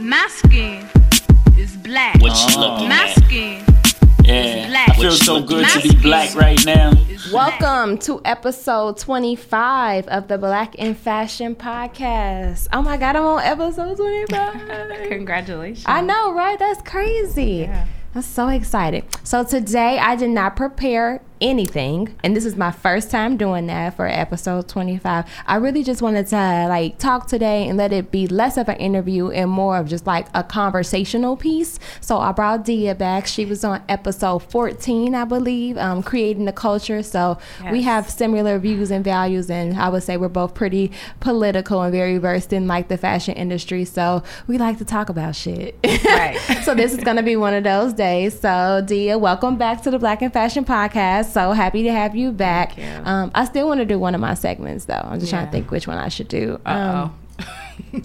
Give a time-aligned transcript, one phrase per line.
[0.00, 0.88] My skin
[1.58, 2.18] is black.
[2.22, 3.22] What you looking My at?
[3.22, 3.62] skin
[4.24, 4.88] Yeah, black.
[4.88, 6.94] I feel so you good to be black right now.
[7.30, 12.68] Welcome to episode 25 of the Black in Fashion podcast.
[12.72, 15.08] Oh my God, I'm on episode 25.
[15.10, 15.84] Congratulations.
[15.86, 16.58] I know, right?
[16.58, 17.66] That's crazy.
[17.68, 17.86] Yeah.
[18.14, 19.04] I'm so excited.
[19.22, 23.96] So today I did not prepare anything, and this is my first time doing that
[23.96, 25.24] for episode 25.
[25.46, 28.76] I really just wanted to like talk today and let it be less of an
[28.76, 31.78] interview and more of just like a conversational piece.
[32.00, 33.26] So I brought Dia back.
[33.26, 37.02] She was on episode 14, I believe, um, creating the culture.
[37.02, 37.38] So
[37.70, 41.92] we have similar views and values, and I would say we're both pretty political and
[41.92, 43.84] very versed in like the fashion industry.
[43.84, 45.78] So we like to talk about shit.
[46.04, 46.38] Right.
[46.64, 48.38] so this is gonna be one of those days.
[48.38, 51.29] So Dia, welcome back to the Black and Fashion Podcast.
[51.32, 52.76] So happy to have you back.
[52.76, 52.84] You.
[53.04, 55.00] Um, I still want to do one of my segments though.
[55.02, 56.60] I'm just trying to think which one I should do.
[56.66, 57.14] Uh Um,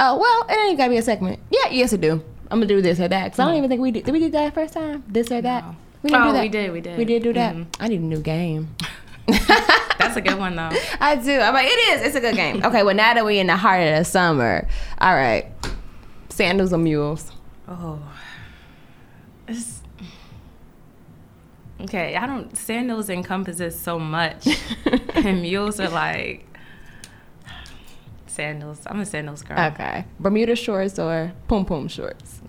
[0.00, 1.38] oh well, it ain't gotta be a segment.
[1.50, 2.22] Yeah, yes, it do.
[2.50, 3.32] I'm gonna do this or that.
[3.32, 4.04] Cause I don't even think we did.
[4.04, 5.04] Did we do that first time?
[5.08, 5.64] This or that?
[5.64, 5.76] No.
[6.02, 6.42] We didn't Oh, do that.
[6.42, 6.98] we did, we did.
[6.98, 7.54] We did do that.
[7.56, 7.66] Mhm.
[7.80, 8.74] I need a new game.
[9.98, 10.70] That's a good one though.
[11.00, 11.38] I do.
[11.38, 11.70] I'm like, it
[12.00, 12.02] is.
[12.06, 12.64] It's a good game.
[12.64, 14.66] Okay, well now that we're in the heart of the summer,
[15.00, 15.46] all right.
[16.30, 17.32] Sandals or mules?
[17.66, 17.98] Oh.
[19.48, 19.77] It's,
[21.82, 24.46] okay, I don't sandals encompasses so much.
[25.14, 26.46] and mules are like
[28.26, 28.80] sandals.
[28.86, 29.58] I'm a sandals girl.
[29.72, 30.04] Okay.
[30.20, 32.40] Bermuda shorts or pum pum shorts?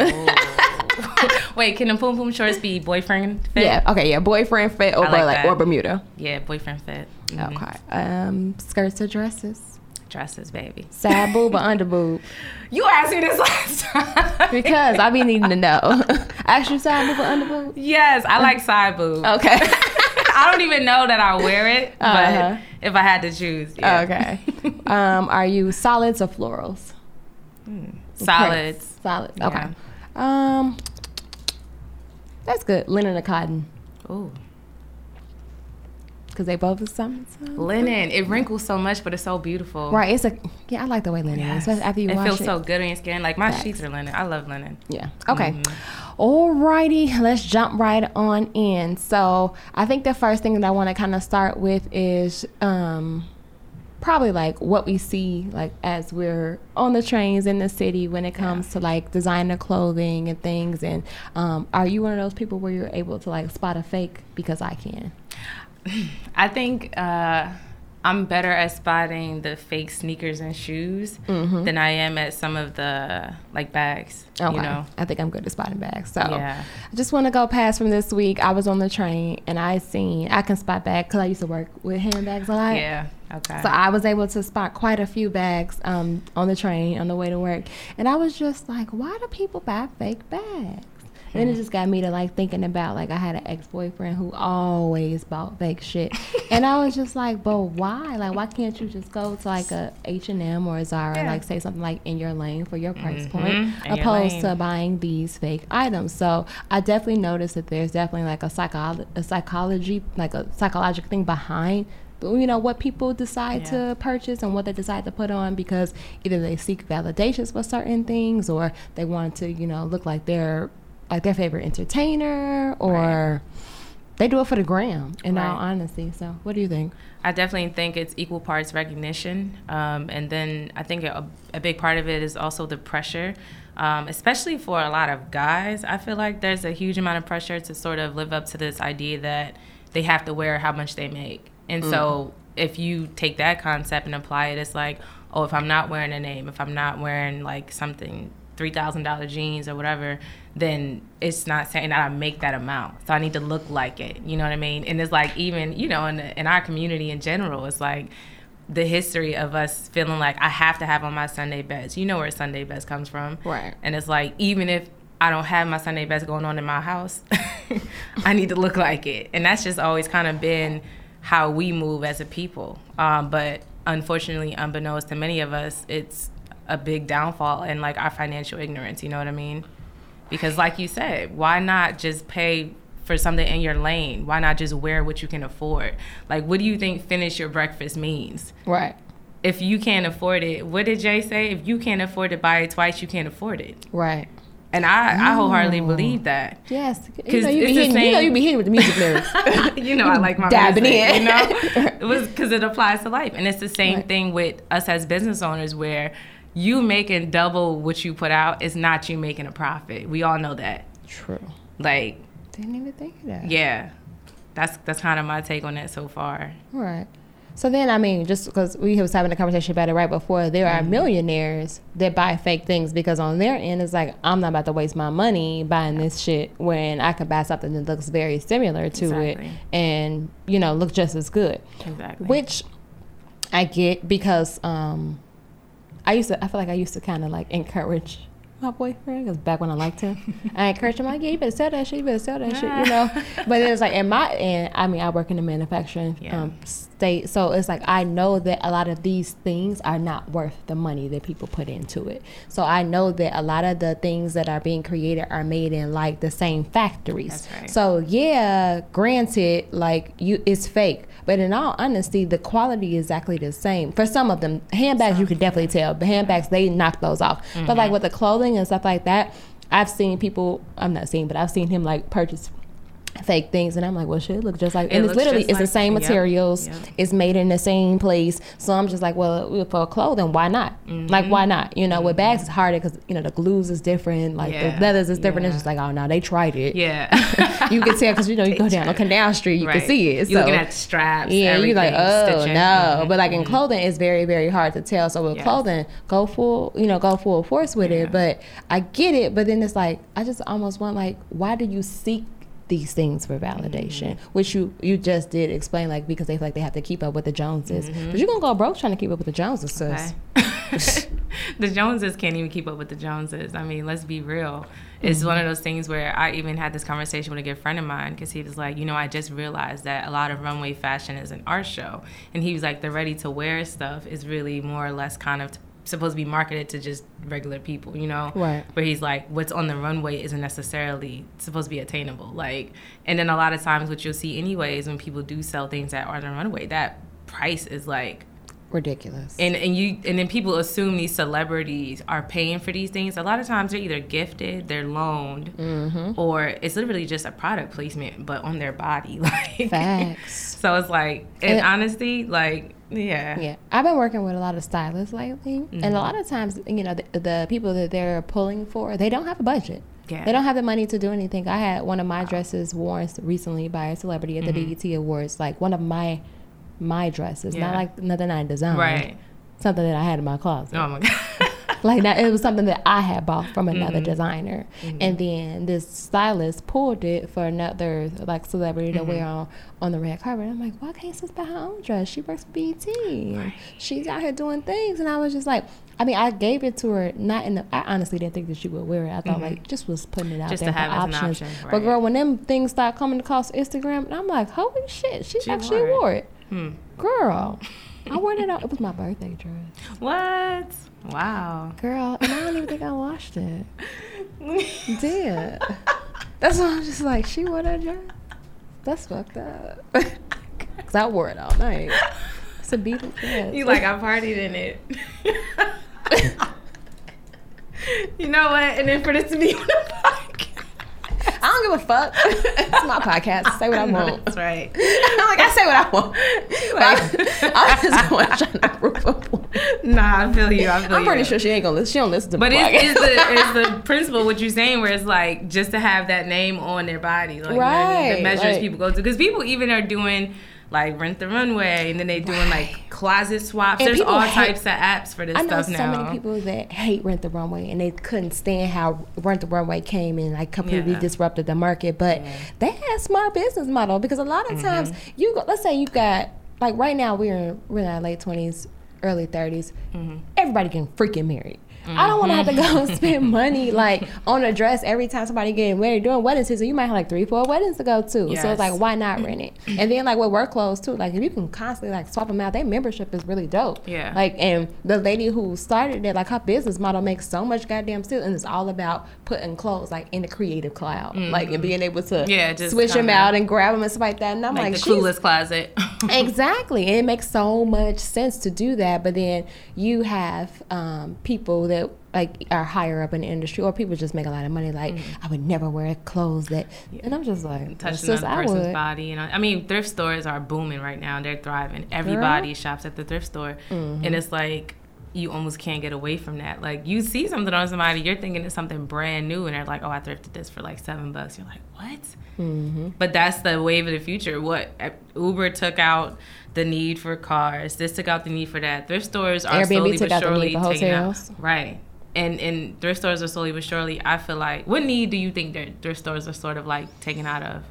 [1.56, 3.64] Wait, can the poom poom shorts be boyfriend fit?
[3.64, 3.84] yeah.
[3.88, 4.10] Okay.
[4.10, 4.20] Yeah.
[4.20, 6.04] Boyfriend fit or like like, or Bermuda.
[6.18, 7.08] Yeah, boyfriend fit.
[7.28, 7.56] Mhm.
[7.56, 7.80] Okay.
[7.90, 9.69] Um, skirts or dresses?
[10.10, 10.86] Dresses, baby.
[10.92, 12.22] Side boob or under boob?
[12.72, 14.52] You asked me this last time.
[14.52, 15.80] Because I be needing to know.
[16.46, 17.74] Actually, side boob or under boob?
[17.76, 19.26] Yes, I like side boob.
[19.26, 19.58] Okay.
[19.60, 22.58] I don't even know that I wear it, but Uh-huh.
[22.84, 24.02] if I had to choose, yeah.
[24.02, 24.40] okay.
[24.86, 26.94] Um, are you solids or florals?
[28.14, 28.78] Solids.
[28.78, 29.00] Prints.
[29.02, 29.34] Solids.
[29.38, 29.48] Yeah.
[29.48, 29.68] Okay.
[30.16, 30.78] Um,
[32.46, 32.88] that's good.
[32.88, 33.66] Linen or cotton?
[34.12, 34.32] Ooh,
[36.40, 37.26] Because they both are something.
[37.38, 37.58] something.
[37.58, 38.12] linen.
[38.12, 39.92] It wrinkles so much, but it's so beautiful.
[39.92, 40.14] Right.
[40.16, 40.38] It's a
[40.70, 40.84] yeah.
[40.84, 41.58] I like the way linen is, Yes.
[41.64, 42.46] especially after you it wash feels it.
[42.46, 43.22] so good on your skin.
[43.22, 43.64] Like my Facts.
[43.64, 44.16] sheets are linen.
[44.16, 44.78] I love linen.
[44.88, 45.10] Yeah.
[45.28, 45.52] Okay.
[45.52, 46.22] Mm-hmm.
[46.22, 48.96] Alrighty, let's jump right on in.
[48.96, 52.46] So I think the first thing that I want to kind of start with is
[52.62, 53.26] um
[54.00, 58.24] probably like what we see like as we're on the trains in the city when
[58.24, 61.04] it comes to like designer clothing and things and
[61.36, 64.22] um are you one of those people where you're able to like spot a fake
[64.36, 65.12] because I can.
[66.36, 67.50] I think uh,
[68.04, 72.76] I'm better at spotting the fake sneakers and shoes than I am at some of
[72.76, 74.26] the like bags.
[74.40, 74.56] Okay.
[74.56, 74.86] You know.
[74.98, 76.12] I think I'm good at spotting bags.
[76.14, 76.64] So Yeah.
[76.92, 78.40] I just want to go past from this week.
[78.40, 81.42] I was on the train and I seen I can spot bags because I used
[81.42, 82.76] to work with handbags a lot.
[82.76, 83.08] Yeah.
[83.32, 83.62] Okay.
[83.62, 87.08] So I was able to spot quite a few bags um, on the train on
[87.08, 87.66] the way to work,
[87.98, 90.84] and I was just like, "Why do people buy fake bags?"
[91.34, 93.68] And then it just got me to like thinking about like I had an ex
[93.68, 96.12] boyfriend who always bought fake shit,
[96.52, 98.16] and I was just like, "But why?
[98.16, 101.18] Like, why can't you just go to like a H and M or a Zara,
[101.18, 101.24] Yeah.
[101.24, 104.56] like say something like in your lane for your price Mhm, point, in opposed to
[104.56, 109.24] buying these fake items?" So I definitely noticed that there's definitely like a psycho a
[109.24, 111.86] psychology like a psychological thing behind
[112.22, 113.90] you know what people decide Yeah.
[113.92, 115.94] to purchase and what they decide to put on because
[116.26, 120.26] either they seek validations for certain things or they want to you know look like
[120.26, 120.70] they're
[121.10, 123.42] like their favorite entertainer or
[124.18, 125.72] they do it for the gram in all Right.
[125.72, 126.12] honesty.
[126.16, 126.94] So what do you think?
[127.24, 131.78] I definitely think it's equal parts recognition, um, and then I think a, a big
[131.78, 133.34] part of it is also the pressure,
[133.76, 135.84] um, especially for a lot of guys.
[135.84, 138.58] I feel like there's a huge amount of pressure to sort of live up to
[138.58, 139.58] this idea that
[139.92, 144.06] they have to wear how much they make, and so if you take that concept
[144.06, 145.00] and apply it, it's like,
[145.34, 149.04] oh, if I'm not wearing a name, if I'm not wearing like something three thousand
[149.04, 150.20] dollar jeans or whatever,
[150.56, 153.08] then it's not saying that I make that amount.
[153.08, 154.20] So I need to look like it.
[154.26, 154.84] You know what I mean?
[154.84, 158.08] And it's like even you know in in our community in general, it's like
[158.68, 161.98] the history of us feeling like I have to have on my Sunday best.
[161.98, 163.74] You know where Sunday best comes from, Right.
[163.82, 164.90] And it's like even if
[165.22, 167.22] I don't have my Sunday best going on in my house,
[168.26, 170.82] I need to look like it, and that's just always kind of been
[171.22, 172.80] how we move as a people.
[172.98, 176.30] Um, but unfortunately, unbeknownst to many of us, it's
[176.68, 179.04] a big downfall in like our financial ignorance.
[179.04, 179.66] You know what I mean?
[180.30, 182.72] Because like you said, why not just pay
[183.04, 184.26] for something in your lane?
[184.26, 185.96] Why not just wear what you can afford?
[186.30, 188.54] Like, what do you think finish your breakfast means?
[188.66, 188.96] right
[189.44, 191.50] If you can't afford it, what did Jay say?
[191.52, 193.86] If you can't afford to buy it twice, you can't afford it.
[193.92, 194.28] right
[194.72, 195.88] And I, I wholeheartedly Oh.
[195.88, 196.60] believe that.
[196.70, 198.96] yes you 'Cause know you be hitting you know you be hitting with the music
[199.04, 199.30] lyrics
[199.78, 201.22] you know, I like my Dabbing music, in.
[201.24, 204.08] You know, it was because it applies to life, and it's the same Right.
[204.08, 206.12] thing with us as business owners, where
[206.54, 210.10] you making double what you put out is not you making a profit.
[210.10, 210.86] We all know that.
[211.08, 211.40] True.
[211.78, 212.18] Like,
[212.52, 213.50] Didn't even think of that.
[213.50, 213.92] yeah,
[214.56, 216.54] that's that's kind of my take on it so far.
[216.74, 217.08] Right.
[217.56, 220.50] So then, I mean, just because we was having a conversation about it right before,
[220.50, 220.88] there Mm-hmm.
[220.88, 224.64] are millionaires that buy fake things because on their end, it's like, I'm not about
[224.66, 228.40] to waste my money buying this shit when I could buy something that looks very
[228.40, 229.48] similar to Exactly.
[229.48, 231.62] it and, you know, look just as good.
[231.86, 232.28] Exactly.
[232.28, 232.64] Which
[233.52, 235.20] I get because um,
[236.06, 238.20] I used to, I feel like I used to kind of like encourage
[238.62, 240.18] my boyfriend because back when I liked him,
[240.56, 242.64] I encouraged him like, yeah, you better sell that shit, you better sell that shit,
[242.64, 243.10] you know.
[243.48, 246.42] But it's like, in my and I mean, I work in the manufacturing Yeah.
[246.42, 250.30] um, state, so it's like I know that a lot of these things are not
[250.32, 252.22] worth the money that people put into it.
[252.50, 255.72] So I know that a lot of the things that are being created are made
[255.72, 257.48] in like the same factories.
[257.62, 257.70] Right.
[257.70, 261.06] So yeah, granted, like you, it's fake.
[261.30, 263.92] But in all honesty, the quality is exactly the same.
[263.92, 265.94] For some of them, handbags you could definitely tell.
[265.94, 267.38] The handbags they knock those off.
[267.54, 267.78] But Mm-hmm.
[267.78, 269.32] like with the clothing and stuff like that,
[269.70, 270.60] I've seen people.
[270.76, 272.50] I'm not seeing, but I've seen him like purchase
[273.24, 275.60] fake things and I'm like, well shit, look just like It and it's literally it's
[275.60, 276.78] the same materials, yep.
[276.98, 278.40] it's made in the same place.
[278.58, 280.74] So I'm just like, well, for clothing, why not?
[280.88, 281.76] Like why not?
[281.78, 284.66] You know, with bags it's harder because you know the glues is different, like Mm-hmm.
[284.66, 285.46] Yeah, the leathers is different.
[285.46, 286.76] It's just like, oh no, they tried it.
[286.76, 287.08] yeah.
[287.72, 288.96] you can tell because you know you go down on.
[288.96, 290.28] Canal Street, you can see it.
[290.30, 291.32] You're looking at straps.
[291.32, 292.54] yeah, you're like, oh stitching.
[292.56, 292.60] no.
[293.04, 293.46] Mhm, But like in mhm.
[293.46, 295.10] clothing, it's very, very hard to tell.
[295.10, 295.44] So with Yes.
[295.44, 298.04] clothing, go full, you know, go full force with Yeah.
[298.04, 298.12] it.
[298.12, 299.36] But I get it.
[299.36, 302.26] But then it's like, I just almost want like, why do you seek
[302.70, 304.16] these things for validation?
[304.16, 304.30] Mm-hmm.
[304.34, 307.04] Which you you just did explain, like because they feel like they have to keep
[307.04, 307.90] up with the Joneses.
[307.90, 308.12] Mm-hmm.
[308.12, 310.14] But you're gonna go broke trying to keep up with the Joneses, sis.
[310.38, 310.50] Okay.
[311.60, 313.56] the Joneses can't even keep up with the Joneses.
[313.56, 314.66] I mean, let's be real.
[315.02, 317.80] It's one of those things where I even had this conversation with a good friend
[317.80, 320.42] of mine because he was like, you know, I just realized that a lot of
[320.42, 322.04] runway fashion is an art show.
[322.34, 325.42] And he was like, the ready to wear stuff is really more or less kind
[325.42, 325.52] of
[325.90, 328.32] supposed to be marketed to just regular people, you know?
[328.36, 328.64] Right.
[328.74, 332.32] Where he's like, what's on the runway isn't necessarily supposed to be attainable.
[332.34, 332.74] Like,
[333.06, 335.92] and then a lot of times what you'll see, anyways, when people do sell things
[335.92, 338.26] that are on the runway, that price is like,
[338.72, 339.36] Ridiculous.
[339.40, 343.18] and and you and then people assume these celebrities are paying for these things.
[343.18, 346.20] A lot of times they're either gifted, they're loaned, Mm-hmm.
[346.20, 349.20] or it's literally just a product placement, but on their body.
[349.30, 350.56] Like Facts.
[350.60, 354.56] So it's like, in And- honesty, like yeah, Yeah, I've been working with a lot
[354.56, 358.22] of stylists lately, and a lot of times, you know, the, the people that they're
[358.24, 359.84] pulling for, they don't have a budget.
[360.10, 360.26] Yeah.
[360.26, 361.48] They don't have the money to do anything.
[361.48, 365.40] I had one of my dresses worn recently by a celebrity at the BET Awards,
[365.40, 366.22] like one of my
[366.80, 367.76] my dresses, not Yeah.
[367.78, 369.18] like nothing I designed, right.
[369.60, 370.76] something that I had in my closet.
[370.78, 371.12] Oh my god.
[371.82, 373.78] Like that, it was something that I had bought from Mm-hmm.
[373.82, 374.66] another designer,
[375.00, 379.08] and then this stylist pulled it for another like celebrity to Mm-hmm.
[379.08, 379.48] wear on
[379.82, 380.48] on the red carpet.
[380.48, 382.10] I'm like, why can't sis buy her own dress?
[382.10, 382.86] She works for BET.
[382.86, 385.64] and She's out here doing things, and I was just like,
[385.98, 387.66] I mean, I gave it to her not in the.
[387.72, 389.12] I honestly didn't think that she would wear it.
[389.12, 390.50] I thought like just was putting it out Mm-hmm.
[390.50, 391.42] Just there to have for options.
[391.42, 395.26] option, But girl, when them things start coming across Instagram, and I'm like, holy shit,
[395.26, 395.92] she, She actually wore it.
[396.02, 396.70] wore it, Hmm.
[396.98, 397.60] girl.
[398.10, 398.64] I wore it out.
[398.64, 399.54] It was my birthday dress,
[400.00, 400.68] What?
[401.14, 401.74] Wow.
[401.80, 403.66] girl, and I don't even think I washed it.
[405.00, 405.62] did.
[406.40, 407.98] That's why I'm just like, she wore that dress.
[408.84, 409.84] That's fucked up.
[409.94, 411.92] Cause I wore it all night.
[412.60, 413.54] It's a beautiful dress.
[413.54, 414.80] You like I partied in it.
[418.18, 418.64] you know what?
[418.64, 420.59] And then for this to be on the podcast.
[421.26, 422.14] I don't give a fuck.
[422.26, 423.58] it's my podcast.
[423.60, 424.26] Say what I want.
[424.26, 424.72] That's right.
[424.76, 426.16] I'm like I say what I want.
[426.76, 429.46] Like, I'm just going trying to prove a point.
[429.84, 430.70] Nah, I feel you.
[430.70, 431.92] I feel I'm pretty sure she ain't gonna listen.
[431.94, 432.40] She don't listen to me.
[432.40, 433.08] But it's, it's the
[433.64, 436.86] it's the principle what you're saying where it's like just to have that name on
[436.86, 438.10] their body, like you know I mean?
[438.10, 440.36] Right, the measures like- people go to because people even are doing
[440.72, 443.82] like rent the runway and then they doing like closet swaps.
[443.82, 445.56] And There's all hate- types of apps for this stuff now.
[445.56, 446.04] I know stuff so now.
[446.04, 449.82] many people that hate Rent the Runway and they couldn't stand how Rent the Runway
[449.82, 451.00] came and like completely Yeah.
[451.00, 451.98] disrupted the market.
[451.98, 452.22] But
[452.60, 454.58] they had a smart business model because a lot Mm-hmm.
[454.58, 456.30] of times you go, let's say you got
[456.62, 458.68] like right now we're in, we're in our late twenties,
[459.02, 460.18] early 30s Mm-hmm.
[460.38, 461.60] Everybody getting freaking married.
[461.88, 465.08] I don't want to have to go and spend money like on a dress every
[465.08, 466.68] time somebody getting married during wedding season.
[466.68, 468.10] You might have like three, four weddings to go to.
[468.10, 469.54] So it's like, why not rent it?
[469.68, 472.40] And then like with work clothes too, like if you can constantly like swap them
[472.42, 473.88] out, their membership is really dope.
[473.88, 474.14] Yeah.
[474.16, 478.04] Like and the lady who started it, like her business model makes so much goddamn
[478.04, 481.82] sense, and it's all about putting clothes like in the creative cloud, like and being
[481.82, 482.30] able to Mm-hmm.
[482.30, 484.36] Yeah, just switch them out and grab them and stuff like that.
[484.36, 485.78] And I'm like, like, the clueless closet.
[486.10, 489.46] exactly and it makes so much sense to do that but then
[489.76, 494.14] you have um, people that like are higher up in the industry or people just
[494.14, 496.66] make a lot of money like i would never wear clothes that
[497.04, 498.74] and i'm just like touching another I person's would.
[498.74, 499.04] body.
[499.06, 501.22] You know, I mean, thrift stores are booming right now.
[501.22, 501.86] They're thriving.
[501.92, 504.06] Everybody shops at the thrift store, Mm-hmm.
[504.06, 504.76] and it's like
[505.14, 506.62] you almost can't get away from that.
[506.62, 509.84] Like you see something on somebody, you're thinking it's something brand new, and they're like,
[509.84, 512.00] "Oh, I thrifted this for like seven bucks." You're like, "What?"
[512.38, 512.90] Mm-hmm.
[512.98, 514.40] But that's the wave of the future.
[514.40, 516.18] What uh, Uber took out
[516.54, 517.76] the need for cars.
[517.76, 518.88] This took out the need for that.
[518.88, 521.32] Thrift stores are Airbnb slowly took but out the need for taking hotels.
[521.32, 521.80] out right.
[522.16, 524.02] And and thrift stores are slowly but surely.
[524.04, 527.00] I feel like what need do you think that thrift stores are sort of like
[527.00, 527.64] taken out of?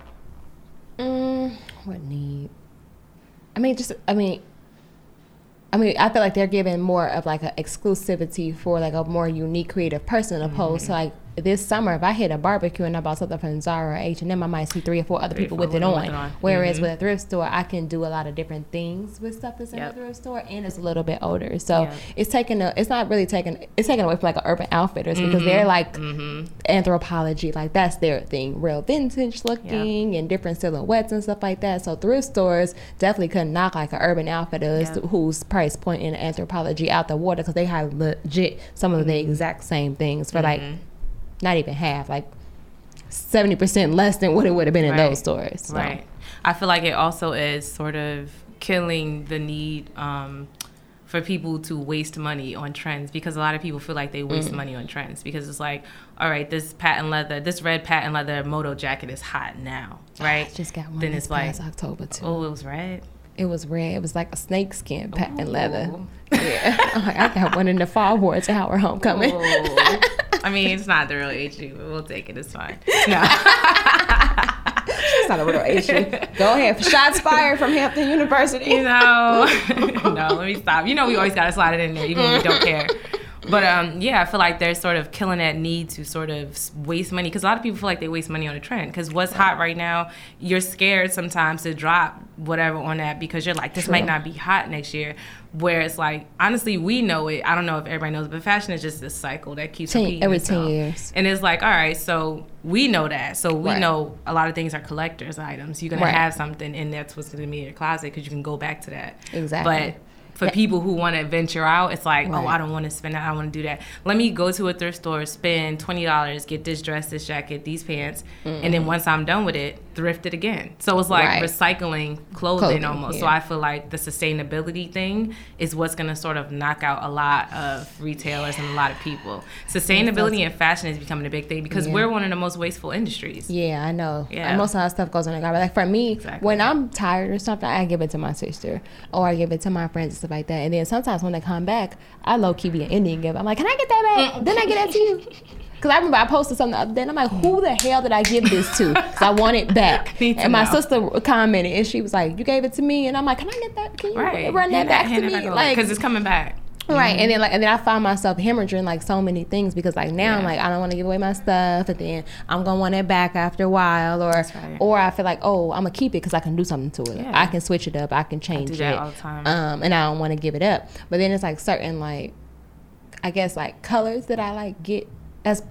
[0.99, 2.51] Mm, what need?
[3.57, 4.43] I mean, just I mean,
[5.73, 9.05] I mean, I feel like they're giving more of like an exclusivity for like a
[9.05, 11.05] more unique creative person, opposed to mm-hmm.
[11.05, 11.13] like
[11.45, 11.95] this summer.
[11.95, 14.43] If I hit a barbecue and I bought something from Zara or H and M,
[14.43, 16.09] I might see three or four other Three people four with it on.
[16.11, 16.33] on.
[16.41, 16.83] Whereas Mhm.
[16.83, 19.73] with a thrift store, I can do a lot of different things with stuff that's
[19.73, 19.91] in Yep.
[19.91, 21.59] a thrift store, and it's a little bit older.
[21.59, 21.93] So Yep.
[22.17, 22.73] it's taking a.
[22.77, 23.67] It's not really taking.
[23.77, 26.45] It's taken away from like an Urban Outfitters because they're like Mm-hmm.
[26.69, 31.83] Anthropologie like that's their thing real vintage looking and different silhouettes and stuff like that
[31.85, 35.09] so thrift stores definitely couldn't knock like an urban outfitters Yeah.
[35.09, 39.13] whose price point in Anthropologie out the water because they have legit some of the
[39.13, 39.31] Mm-hmm.
[39.31, 40.61] exact same things for like
[41.43, 42.27] not even half like
[43.11, 45.09] 70% less than what it would have been in Right.
[45.09, 45.75] those stores so.
[45.77, 46.05] Right.
[46.45, 48.31] I feel like it also is sort of
[48.61, 50.49] killing the need um,
[51.07, 54.21] for people to waste money on trends because a lot of people feel like they
[54.23, 54.29] Mm.
[54.31, 55.85] waste money on trends because it's like,
[56.19, 60.47] all right, this patent leather, this red patent leather moto jacket is hot now, right?
[60.47, 62.25] I just got one Then it's like, October too.
[62.27, 63.03] oh, it was red.
[63.37, 63.95] It was red.
[63.97, 65.93] It was like a snakeskin patent leather.
[66.33, 66.77] Yeah,
[67.07, 69.31] like, I got one in the fall wore to Howard Homecoming.
[70.45, 72.39] I mean, it's not the real HU, but we'll take it.
[72.39, 72.79] It's fine.
[73.09, 73.25] No.
[74.91, 76.11] It's not a real issue.
[76.37, 76.83] Go ahead.
[76.83, 78.71] Shots fired from Hampton University.
[78.71, 80.87] you know, no, let me stop.
[80.87, 82.87] You know, we always gotta slide it in there, even when we don't care.
[83.49, 86.59] But um, yeah, I feel like they're sort of killing that need to sort of
[86.87, 88.91] waste money because a lot of people feel like they waste money on a trend.
[88.91, 93.55] Because what's hot right now, you're scared sometimes to drop whatever on that because you're
[93.55, 93.93] like, this True.
[93.93, 95.15] might not be hot next year.
[95.53, 97.43] Where it's like, honestly, we know it.
[97.45, 100.03] I don't know if everybody knows, but fashion is just this cycle that keeps Ten-
[100.03, 101.13] repeating every 10 years.
[101.17, 103.37] And it's like, all right, so we know that.
[103.39, 103.79] So we Right.
[103.81, 105.83] know a lot of things are collector's items.
[105.83, 106.15] You're gonna Right.
[106.15, 108.83] have something, and that's what's gonna be in your closet because you can go back
[108.83, 109.17] to that.
[109.33, 109.95] Exactly.
[109.95, 109.95] But
[110.39, 110.53] for Yeah.
[110.53, 113.29] people who want to venture out, it's like, oh, I don't want to spend that.
[113.29, 113.83] I want to do that.
[114.05, 117.65] Let me go to a thrift store, spend twenty dollars, get this dress, this jacket,
[117.65, 118.61] these pants, mm.
[118.63, 120.71] and then once I'm done with it, thrift it again.
[120.79, 121.43] So it's like Right.
[121.43, 123.19] recycling clothing, Clothing, almost.
[123.19, 123.27] So.
[123.27, 127.09] I feel like the sustainability thing is what's going to sort of knock out a
[127.09, 129.43] lot of retailers and a lot of people.
[129.69, 131.95] Sustainability and fashion is becoming a big thing because Yeah.
[131.95, 133.51] we're one of the most wasteful industries.
[133.51, 134.29] Yeah, I know.
[134.31, 134.49] Yeah.
[134.49, 135.63] And most of our stuff goes in the garbage.
[135.63, 136.47] Like for me, Exactly.
[136.47, 138.81] when I'm tired or something, I give it to my sister
[139.13, 140.61] or I give it to my friends and stuff like that.
[140.61, 143.37] And then sometimes when they come back, I low key be an Indian giver.
[143.39, 144.17] I'm like, can I get that Mm.
[144.35, 144.45] back?
[144.45, 145.23] then I get that to you.
[145.79, 148.03] Because I remember I posted something the other day, and I'm like, who the hell
[148.03, 148.89] did I give this to?
[148.95, 150.21] Because I want it back.
[150.21, 150.71] And my know.
[150.73, 153.07] sister commented, and she was like, you gave it to me.
[153.07, 153.97] And I'm like, can I get that?
[153.97, 154.53] Can you Right.
[154.53, 155.51] run that Hand back to hand me?
[155.51, 156.59] Like, because it's coming back.
[156.91, 159.95] Right, and then like, and then I find myself hemorrhaging like so many things because
[159.95, 162.65] like now I'm like I don't want to give away my stuff, and then I'm
[162.65, 164.77] gonna want it back after a while, or right.
[164.81, 167.13] or I feel like oh I'm gonna keep it because I can do something to
[167.13, 167.19] it.
[167.19, 167.31] Yeah.
[167.39, 169.47] I can switch it up, I can change that it, all the time.
[169.47, 170.89] um, and I don't want to give it up.
[171.11, 172.33] But then it's like certain like,
[173.23, 175.07] I guess like colors that I like get
[175.49, 175.63] as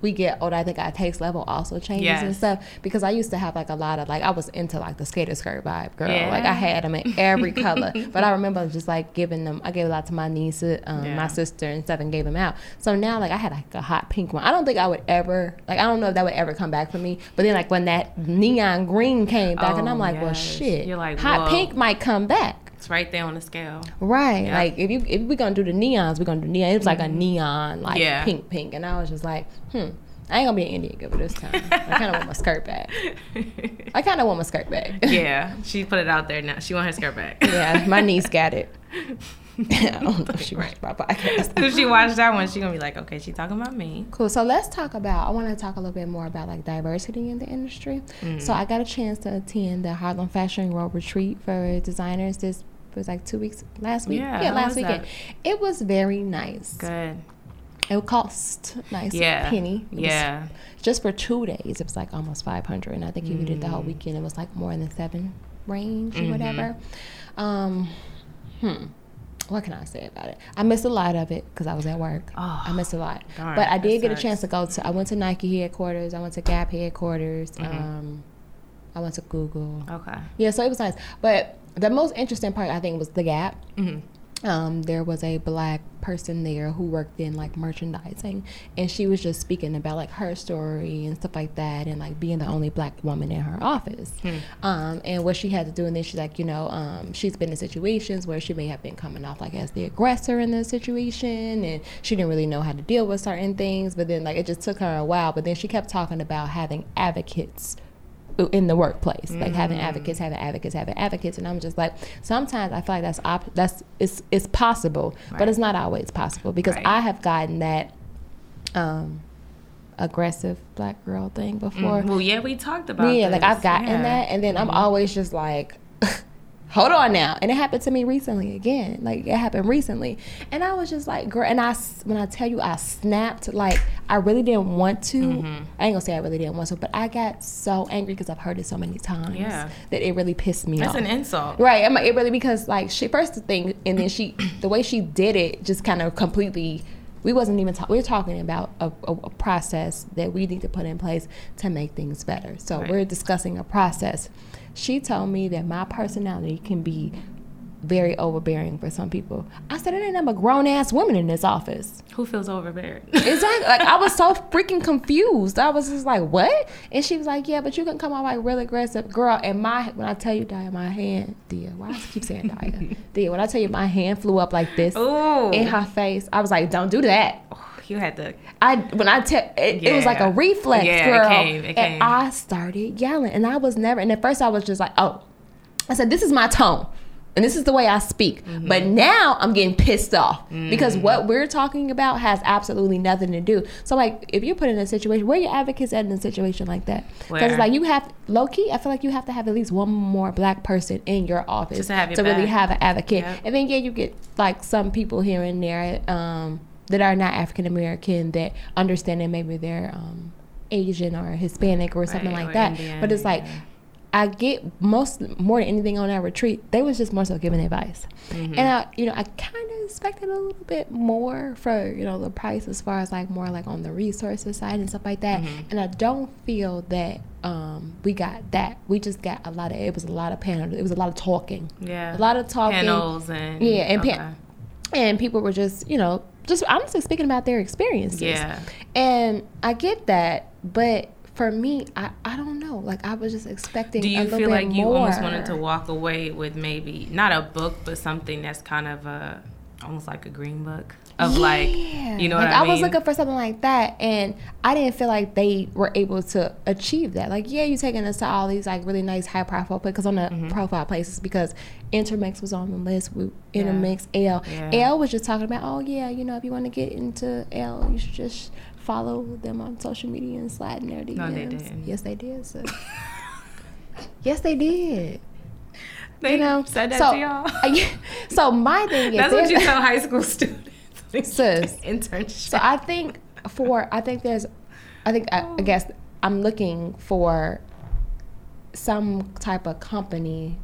[0.00, 2.64] we get older, I think our taste level also changes and stuff.
[2.82, 5.04] Because I used to have like a lot of like I was into like the
[5.04, 6.08] skater skirt vibe, girl.
[6.08, 6.30] Yeah.
[6.30, 7.92] Like I had them in every color.
[8.12, 9.60] But I remember just like giving them.
[9.64, 11.16] I gave a lot to my niece, um, Yeah.
[11.16, 12.54] my sister, and stuff, and gave them out.
[12.78, 14.44] So now like I had like a hot pink one.
[14.44, 16.70] I don't think I would ever like I don't know if that would ever come
[16.70, 17.18] back for me.
[17.34, 20.86] But then like when that neon green came back, and Oh, I'm like, well, shit,
[20.86, 21.50] You're like, hot whoa.
[21.50, 22.67] pink might come back.
[22.78, 23.82] It's right there on the scale.
[24.00, 24.46] Right.
[24.46, 24.54] Yeah.
[24.56, 26.70] Like if you if we're gonna do the neons, we're gonna do neon.
[26.70, 28.02] It was like a neon, like Mm-hmm.
[28.02, 28.24] Yeah.
[28.24, 29.88] pink, pink, and I was just like, hmm,
[30.30, 31.50] I ain't gonna be an Indian giver this time.
[31.54, 32.88] I kind of want my skirt back.
[33.94, 34.92] I kind of want my skirt back.
[35.02, 36.60] yeah, she put it out there now.
[36.60, 37.38] She want her skirt back.
[37.42, 38.72] yeah, my niece got it.
[39.70, 41.52] I don't know if she watched my podcast.
[41.62, 44.06] if she watched that one, she gonna be like, okay, she talking about me.
[44.12, 44.28] Cool.
[44.28, 45.26] So let's talk about.
[45.26, 48.02] I want to talk a little bit more about like diversity in the industry.
[48.20, 48.38] Mm-hmm.
[48.38, 52.36] So I got a chance to attend the Harlem Fashion Row Retreat for designers.
[52.36, 52.62] This
[52.94, 54.20] was like two weeks last week.
[54.20, 55.02] Yeah, how last weekend.
[55.04, 55.08] that?
[55.44, 56.74] It was very nice.
[56.76, 57.16] Good.
[57.90, 59.48] It cost nice Yeah.
[59.50, 59.86] penny.
[59.92, 60.48] It Yeah.
[60.82, 63.46] just for two days, it was like almost five hundred, and I think if you
[63.46, 63.70] did the Mm.
[63.70, 65.32] whole weekend, it was like more in the seven
[65.66, 66.26] range Mm-hmm.
[66.26, 66.76] or whatever.
[67.36, 67.88] Um,
[68.60, 68.84] hmm.
[69.48, 70.38] What can I say about it?
[70.56, 72.30] I missed a lot of it because I was at work.
[72.36, 74.86] Oh, I missed a lot, darn, but I did get a chance to go to.
[74.86, 76.12] I went to Nike headquarters.
[76.14, 77.52] I went to Gap headquarters.
[77.52, 77.76] Mm-hmm.
[77.78, 78.24] Um,
[78.94, 79.84] I went to Google.
[79.90, 80.18] Okay.
[80.36, 80.94] Yeah, so it was nice.
[81.22, 83.56] But the most interesting part, I think, was the Gap.
[83.76, 84.02] Mhm.
[84.44, 88.44] Um, there was a black person there who worked in like merchandising
[88.76, 92.20] and she was just speaking about like her story and stuff like that and like
[92.20, 94.12] being the only black woman in her office.
[94.62, 97.36] Um, and what she had to do and then she's like you know um, she's
[97.36, 100.52] been in situations where she may have been coming off like as the aggressor in
[100.52, 104.22] the situation and she didn't really know how to deal with certain things but then
[104.22, 107.76] like it just took her a while but then she kept talking about having advocates
[108.38, 111.92] in the workplace, like having advocates, having advocates, having advocates, and I'm just like,
[112.22, 115.38] sometimes I feel like that's op- that's it's it's possible, Right.
[115.40, 116.86] but it's not always possible because Right.
[116.86, 117.92] I have gotten that
[118.74, 119.20] um
[119.98, 122.02] aggressive black girl thing before.
[122.02, 123.12] Well, yeah, we talked about.
[123.12, 123.42] yeah, like.
[123.42, 123.94] I've gotten Yeah.
[123.94, 124.02] Mm-hmm.
[124.04, 125.74] that, and then I'm always just like.
[126.70, 128.98] Hold on now, and it happened to me recently again.
[129.02, 130.18] Like it happened recently,
[130.52, 133.52] and I was just like, "Girl!" And I, when I tell you, I snapped.
[133.52, 135.22] Like I really didn't want to.
[135.22, 135.64] Mm-hmm.
[135.78, 138.28] I ain't gonna say I really didn't want to, but I got so angry because
[138.28, 139.36] I've heard it so many times.
[139.36, 139.70] Yeah.
[139.90, 140.94] that it really pissed me That's off.
[140.96, 141.58] That's an insult.
[141.58, 141.84] Right.
[141.84, 144.82] I'm like, it really because like she first the thing and then she the way
[144.82, 146.82] she did it just kind of completely
[147.22, 150.60] we wasn't even talking we were talking about a, a, a process that we need
[150.60, 152.56] to put in place to make things better.
[152.58, 152.90] So Right.
[152.90, 154.28] we're discussing a process.
[154.78, 157.12] She told me that my personality can be
[157.82, 159.44] very overbearing for some people.
[159.70, 162.02] I said, it ain't I'm a grown ass woman in this office.
[162.14, 163.02] Who feels overbearing?
[163.12, 163.66] Exactly.
[163.66, 165.58] Like I was so freaking confused.
[165.58, 168.24] I was just like, "What?" And she was like, "Yeah, but you can come out
[168.24, 171.88] like real aggressive, girl." And my when I tell you, Dia, my hand, Dia, why
[171.88, 172.96] do I keep saying Dia?
[173.12, 175.50] Dia, when I tell you, my hand flew up like this Ooh.
[175.50, 176.28] in her face.
[176.32, 177.44] I was like, "Don't do that."
[177.90, 178.34] You had to.
[178.60, 181.28] I when I tell it, it was like a reflex, Yeah, it girl.
[181.28, 181.92] came, it came.
[181.94, 184.00] And I started yelling, and I was never.
[184.00, 185.22] And at first, I was just like, "Oh,"
[185.88, 186.86] I said, "This is my tone."
[187.36, 188.44] And this is the way I speak.
[188.44, 188.66] Mm-hmm.
[188.66, 193.40] But now I'm getting pissed off because what we're talking about has absolutely nothing to
[193.40, 193.64] do.
[193.84, 196.66] So, like, if you're put in a situation, where your advocates at in a situation
[196.66, 197.04] like that?
[197.30, 199.70] Because, like, you have, low key, I feel like you have to have at least
[199.70, 203.22] one more black person in your office Just to have your really have an advocate.
[203.22, 203.40] Yep.
[203.44, 206.58] And then, yeah, you get, like, some people here and there um,
[206.90, 210.32] that are not African American that understand that maybe they're um,
[210.70, 212.70] Asian or Hispanic or something Right, like or that.
[212.72, 213.60] Indian, but it's like, yeah.
[214.12, 216.70] I get most more than anything on that retreat.
[216.72, 218.58] They was just more so giving advice, Mm-hmm.
[218.58, 222.18] and I, you know, I kind of expected a little bit more for you know
[222.18, 225.20] the price as far as like more like on the resources side and stuff like
[225.20, 225.42] that.
[225.42, 225.70] Mm-hmm.
[225.70, 228.78] And I don't feel that um, we got that.
[228.88, 229.78] We just got a lot of.
[229.78, 230.72] It was a lot of panel.
[230.74, 231.70] It was a lot of talking.
[231.80, 232.16] Yeah.
[232.16, 232.76] A lot of talking.
[232.80, 234.12] Panels and Yeah, and okay.
[234.12, 234.36] pan-
[234.94, 238.22] and people were just you know just honestly speaking about their experiences.
[238.22, 238.60] Yeah.
[238.94, 242.78] And I get that, but for me, I, I don't know.
[242.78, 244.02] Like I was just expecting.
[244.02, 244.96] Do a you feel like you more.
[244.96, 249.06] almost wanted to walk away with maybe not a book, but something that's kind of
[249.06, 249.42] a
[249.84, 253.02] almost like a green book of like you know like what I, I, was looking
[253.02, 257.28] for something like that, and I didn't feel like they were able to achieve that.
[257.28, 260.14] Like, yeah, you're taking us to all these like really nice high profile because on
[260.14, 260.48] the Mm-hmm.
[260.48, 261.54] profile places because
[261.90, 263.14] Intermix was on the list.
[263.14, 264.44] We Intermix Elle.
[264.46, 264.70] Yeah.
[264.72, 267.46] Elle was just talking about, oh yeah, you know, if you want to get into
[267.50, 271.16] Elle, you should just follow them on social media and slide in their DMs.
[271.16, 271.84] No, they didn't.
[271.86, 272.44] Yes, they did.
[272.46, 272.70] sis.
[274.22, 275.20] yes, they did.
[276.20, 277.88] they you know, said that so, to y'all.
[278.28, 280.70] so my thing is, That's what you tell high school students.
[281.22, 281.76] Sis.
[281.82, 282.30] Internship.
[282.30, 283.18] So I think
[283.48, 284.46] for I think there's
[285.06, 285.90] I think I, I guess
[286.22, 287.60] I'm looking for
[288.74, 290.58] some type of company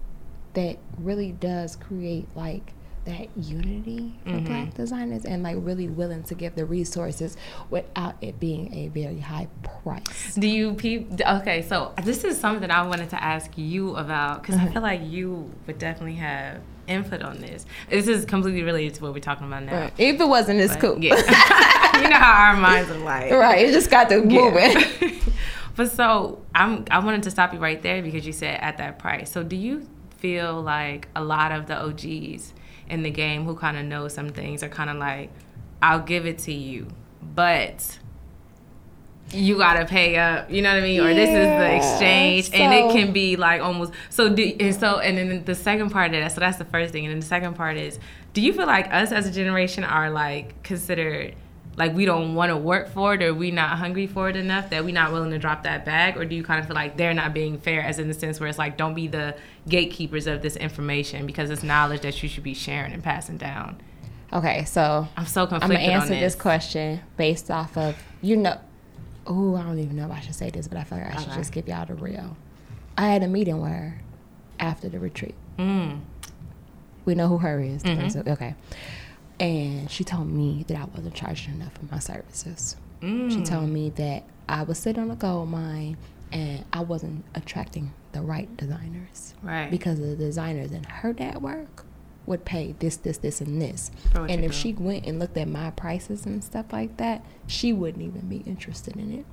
[0.55, 2.73] that really does create like
[3.07, 4.45] that unity for Mm-hmm.
[4.47, 7.37] black designers and like really willing to give the resources
[7.69, 9.47] without it being a very high
[9.83, 10.35] price.
[10.35, 11.21] Do you peep?
[11.21, 14.69] Okay, so this is something I wanted to ask you about because Mm-hmm.
[14.69, 17.66] I feel like you would definitely have input on this.
[17.88, 19.90] This is completely related to what we're talking about now.
[19.99, 20.99] If it wasn't, it's But, cool.
[21.05, 21.14] Yeah.
[22.03, 23.31] you know how our minds are like.
[23.33, 23.66] right.
[23.66, 25.20] It just got to moving.
[25.77, 28.99] but so I'm I wanted to stop you right there because you said at that
[28.99, 29.31] price.
[29.31, 29.87] So do you
[30.18, 32.55] feel like a lot of the OGs
[32.88, 35.31] in the game who kind of know some things are kind of like,
[35.83, 36.88] I'll give it to you,
[37.23, 37.99] but
[39.31, 40.51] you gotta pay up.
[40.51, 41.01] You know what I mean?
[41.01, 43.93] Or this is the Yeah, exchange, and it can be like almost.
[44.11, 46.33] So do and so and then the second part of that.
[46.33, 47.99] So that's the first thing, and then the second part is,
[48.33, 51.35] do you feel like us as a generation are like considered?
[51.77, 54.71] Like we don't want to work for it, or we not hungry for it enough
[54.71, 56.97] that we not willing to drop that bag, or do you kind of feel like
[56.97, 59.37] they're not being fair, as in the sense where it's like don't be the
[59.69, 63.81] gatekeepers of this information because it's knowledge that you should be sharing and passing down.
[64.33, 65.81] Okay, so I'm so conflicted.
[65.81, 66.41] I'm gonna answer this this.
[66.41, 68.61] question based off of you know.
[69.27, 71.17] Oh, I don't even know if I should say this, but I feel like I
[71.21, 71.37] should Okay.
[71.39, 72.37] just give y'all the real.
[72.99, 74.01] I had a meeting with her
[74.61, 75.35] after the retreat.
[75.59, 76.01] Mm.
[77.05, 77.83] We know who her is.
[77.83, 77.99] Mhm.
[78.01, 78.55] person- Okay,
[79.41, 82.77] and she told me that I wasn't charging enough for my services.
[83.03, 83.31] Mm.
[83.31, 85.97] She told me that I was sitting on a gold mine
[86.33, 91.84] and I wasn't attracting the right designers right because the designers in her network
[92.27, 93.91] would pay this, this, this, and this.
[94.15, 94.57] And if do.
[94.57, 98.39] she went and looked at my prices and stuff like that, she wouldn't even be
[98.47, 99.27] interested in it.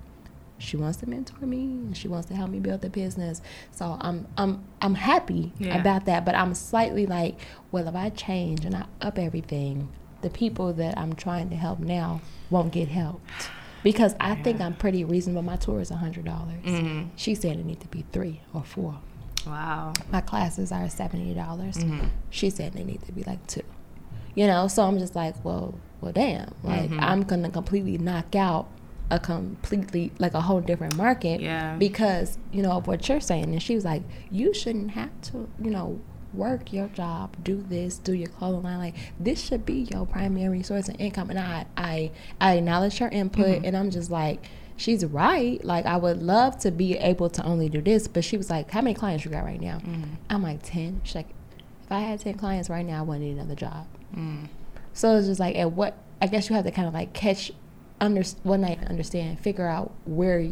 [0.58, 3.41] She wants to mentor me and she wants to help me build the business.
[3.71, 5.80] So I'm I'm I'm happy Yeah.
[5.80, 7.39] about that, but I'm slightly like,
[7.71, 9.89] well, if I change and I up everything,
[10.21, 13.49] the people that I'm trying to help now won't get helped.
[13.84, 15.41] Because I think I'm pretty reasonable.
[15.41, 16.63] My tour is a hundred dollars.
[16.63, 17.10] Mhm.
[17.15, 18.99] She said it need to be three or four.
[19.45, 19.93] Wow.
[20.12, 21.77] My classes are seventy dollars.
[21.77, 22.10] Mhm.
[22.30, 23.63] She said they need to be like two.
[24.36, 26.54] You know, so I'm just like, well, well, damn.
[26.63, 27.01] Like Mhm.
[27.01, 28.67] I'm gonna completely knock out
[29.10, 31.75] a completely like a whole different market Yeah.
[31.77, 33.45] because you know of what you're saying.
[33.51, 35.99] And she was like, you shouldn't have to, you know,
[36.34, 38.77] work your job, do this, do your clothing line.
[38.77, 41.30] Like this should be your primary source of income.
[41.30, 44.45] And I, I, I acknowledge her input, and I'm just like.
[44.81, 45.63] She's right.
[45.63, 48.71] Like I would love to be able to only do this, but she was like,
[48.71, 49.77] "How many clients you got right now?"
[50.27, 51.01] I'm like, 10.
[51.03, 51.29] She's like,
[51.83, 53.85] "If I had 10 clients right now, I wouldn't need another job."
[54.17, 54.47] Mm.
[54.93, 55.99] So it's just like, at what?
[56.19, 57.51] I guess you have to kind of like catch,
[57.99, 60.51] under one night, understand, figure out where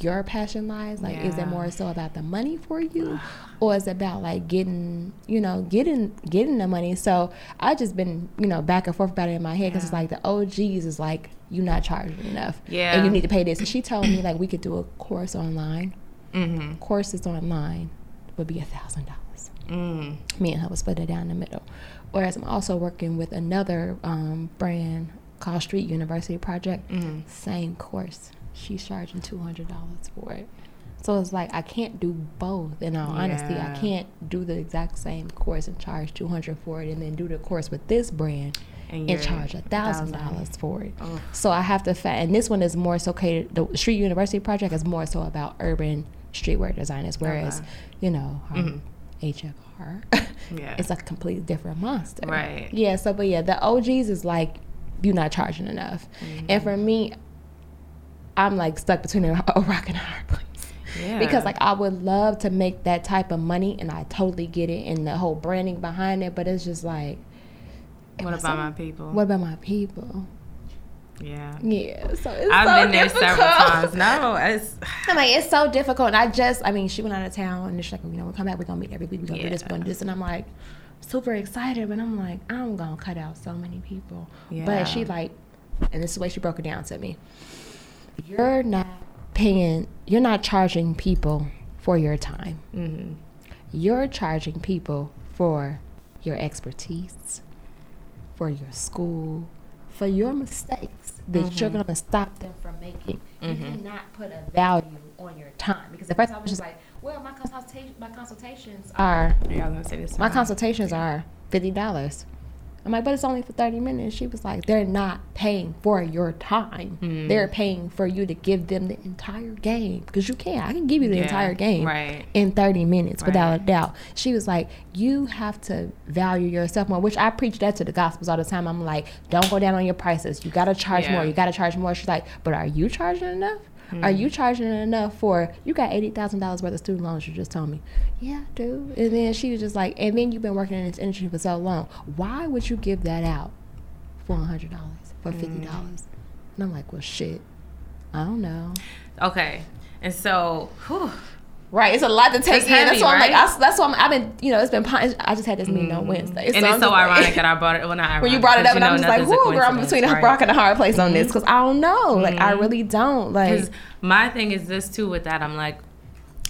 [0.00, 1.00] your passion lies.
[1.00, 3.20] Like, is it more so about the money for you,
[3.60, 6.96] or is it about like getting, you know, getting getting the money?
[6.96, 9.84] So I just been, you know, back and forth about it in my head because
[9.84, 12.94] it's like the OGs is like you not charging enough, Yeah.
[12.94, 13.58] and you need to pay this.
[13.58, 15.94] And she told me like we could do a course online.
[16.34, 16.74] Mm-hmm.
[16.76, 17.90] Courses online
[18.36, 20.16] would be a thousand dollars Mm.
[20.40, 21.62] me and her would split it down the middle.
[22.10, 26.88] Whereas I'm also working with another um, brand called Street University Project.
[26.90, 27.28] Mhm.
[27.28, 28.30] Same course.
[28.54, 30.48] She's charging two hundred dollars for it.
[31.02, 32.80] So it's like I can't do both.
[32.82, 36.82] In all honesty, I can't do the exact same course and charge two hundred for
[36.82, 38.58] it, and then do the course with this brand
[38.90, 40.56] And, charge a thousand $1,000.
[40.58, 40.94] for it.
[41.00, 41.20] Oh.
[41.32, 43.54] So I have to, and this one is more so catered.
[43.54, 47.68] The Street University project is more so about urban streetwear designers, whereas Okay.
[48.00, 48.82] you know um,
[49.22, 49.34] Mhm.
[49.34, 50.02] HFR,
[50.56, 50.74] Yeah.
[50.78, 52.26] it's a completely different monster.
[52.26, 52.68] Right.
[52.72, 52.96] Yeah.
[52.96, 54.56] So, but yeah, the OGs is like
[55.02, 56.46] you're not charging enough, Mm-hmm.
[56.48, 57.12] and for me,
[58.36, 60.42] I'm like stuck between a, a rock and a hard place.
[61.02, 61.18] Yeah.
[61.18, 64.70] Because like I would love to make that type of money, and I totally get
[64.70, 66.34] it, and the whole branding behind it.
[66.34, 67.18] But it's just like,
[68.22, 69.10] What about my people?
[69.10, 70.26] What about my people?
[71.20, 71.58] Yeah.
[71.62, 73.94] Yeah, so it's I've so been there several times.
[73.94, 74.76] No, it's
[75.08, 76.08] I'm like, it's so difficult.
[76.08, 78.24] And I just, I mean, she went out of town, and she's like, you know,
[78.24, 78.58] we'll come back.
[78.58, 79.20] We're gonna meet every week.
[79.22, 79.62] We're gonna do this.
[79.62, 80.00] We're gonna do this.
[80.00, 80.46] And I'm like,
[81.00, 84.28] super excited, but I'm like, I'm gonna cut out so many people.
[84.50, 84.64] Yeah.
[84.64, 85.32] But she like,
[85.92, 87.16] and this is the way she broke it down to me.
[88.26, 88.86] You're not
[89.34, 89.88] paying.
[90.06, 92.60] You're not charging people for your time.
[92.74, 93.14] Mm-hmm.
[93.72, 95.80] You're charging people for
[96.22, 97.42] your expertise,
[98.38, 99.48] for your school,
[99.88, 101.78] for your mistakes that you're mm-hmm.
[101.78, 103.20] gonna stop them from making.
[103.42, 103.64] You mm-hmm.
[103.64, 107.20] cannot put a value on your time because at first I was just like, well,
[107.20, 110.18] my consultation, my consultations are Yeah, I was gonna say this.
[110.18, 112.26] my consultations are fifty dollars.
[112.88, 114.16] I'm like, but it's only for thirty minutes.
[114.16, 116.96] She was like, they're not paying for your time.
[117.02, 117.28] Mm.
[117.28, 120.62] They're paying for you to give them the entire game because you can.
[120.62, 122.24] I can give you the Yeah, entire game right.
[122.32, 123.94] in 30 minutes without a doubt.
[124.14, 127.92] She was like, You have to value yourself more, which I preach that to the
[127.92, 128.66] gospels all the time.
[128.66, 130.44] I'm like, Don't go down on your prices.
[130.46, 131.12] You got to charge Yeah.
[131.12, 131.24] more.
[131.26, 131.94] You got to charge more.
[131.94, 133.60] She's like, But are you charging enough?
[133.90, 134.16] Are Hmm.
[134.18, 137.26] you charging enough for you got eighty thousand dollars worth of student loans?
[137.26, 137.80] You just told me,
[138.20, 138.92] yeah, I do.
[138.96, 141.38] And then she was just like, and then you've been working in this industry for
[141.38, 141.88] so long.
[142.16, 143.50] Why would you give that out
[144.26, 146.04] for a hundred dollars for fifty dollars?
[146.56, 147.40] And I'm like, well, shit,
[148.12, 148.74] I don't know.
[149.22, 149.62] Okay.
[150.02, 151.10] And so, whew,
[151.70, 152.72] Right, it's a lot to take It's in.
[152.72, 153.32] that's heavy, why I'm like.
[153.32, 154.86] I, that's why I'm, I've been, you know, it's been.
[154.86, 157.44] I just had this meeting on Wednesday, and I'm it's just so like- ironic that
[157.44, 157.80] I brought it.
[157.80, 158.22] Well, not ironic.
[158.22, 160.16] when you brought it up, and I'm just like, whoa, girl, I'm between a right?
[160.16, 160.24] Mm-hmm.
[160.24, 162.14] rock and a hard place on this because I don't know.
[162.14, 163.34] Like, I really don't.
[163.34, 163.68] Like,
[164.00, 165.10] my thing is this too.
[165.10, 165.78] With that, I'm like,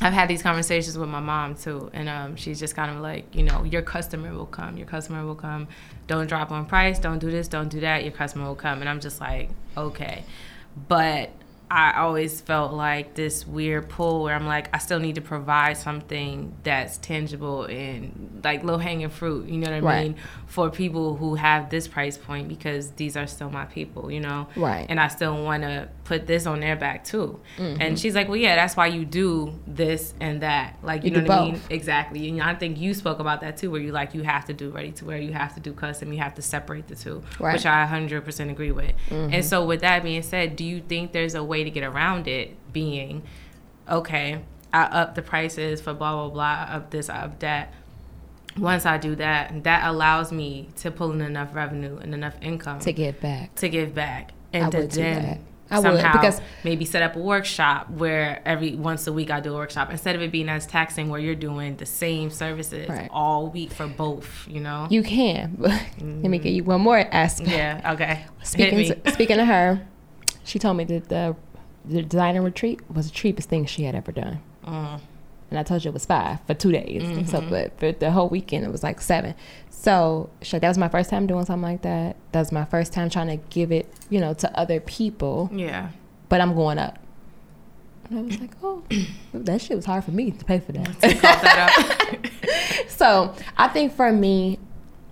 [0.01, 3.35] I've had these conversations with my mom too, and um, she's just kind of like,
[3.35, 4.77] you know, your customer will come.
[4.77, 5.67] Your customer will come.
[6.07, 7.01] Don't drop on price.
[7.01, 7.49] Don't do this.
[7.49, 8.05] Don't do that.
[8.05, 8.81] Your customer will come.
[8.83, 10.23] And I'm just like, okay,
[10.87, 11.31] but.
[11.71, 15.77] I always felt like this weird pull where I'm like, I still need to provide
[15.77, 20.03] something that's tangible and like low hanging fruit, you know what I Right.
[20.09, 20.17] mean?
[20.47, 24.49] For people who have this price point because these are still my people, you know?
[24.57, 24.87] Right.
[24.89, 27.39] And I still want to put this on their back too.
[27.59, 27.83] Mm-hmm.
[27.83, 30.79] And she's like, well, yeah, that's why you do this and that.
[30.83, 31.53] Like, you, You know what I mean?
[31.55, 31.71] both.
[31.71, 32.29] Exactly.
[32.31, 34.71] And I think you spoke about that too, where you like, you have to do
[34.71, 37.53] ready to wear, you have to do custom, you have to separate the two, Right.
[37.53, 38.93] which I 100% agree with.
[39.11, 39.35] Mm-hmm.
[39.35, 42.29] And so, with that being said, do you think there's a way to get around
[42.29, 43.23] it being,
[43.89, 44.41] okay,
[44.73, 47.73] I up the prices for blah, blah, blah, up this, I up that.
[48.57, 52.81] Once I do that, that allows me to pull in enough revenue and enough income
[52.81, 53.55] to get back.
[53.57, 55.45] to give back and I to would then.
[55.71, 59.41] I would, somehow because- maybe set up a workshop where every once a week I
[59.41, 62.89] do a workshop instead of it being as taxing where you're doing the same services
[62.89, 63.09] Right.
[63.13, 64.47] all week for both.
[64.49, 64.87] You know.
[64.91, 65.57] You can.
[65.59, 66.57] But let me get mm.
[66.57, 67.51] you one more aspect.
[67.51, 67.93] yeah.
[67.93, 68.25] Okay.
[68.43, 68.93] Speaking me.
[69.13, 69.87] speaking of her,
[70.45, 71.37] she told me that the
[71.89, 74.41] the designer retreat was the cheapest thing she had ever done.
[74.67, 75.01] Mm.
[75.51, 77.03] And I told you it was five for two days.
[77.31, 77.49] So, Mm-hmm.
[77.51, 79.35] but for the whole weekend, it was like seven.
[79.71, 82.17] So, that was my first time doing something like that.
[82.33, 85.49] That was my first time trying to give it, you know, to other people.
[85.53, 85.91] Yeah.
[86.29, 86.99] But I'm going up.
[88.11, 88.83] And I was like, oh,
[89.35, 91.01] that shit was hard for me to pay for that.
[91.01, 92.31] That.
[92.89, 94.59] So I think for me,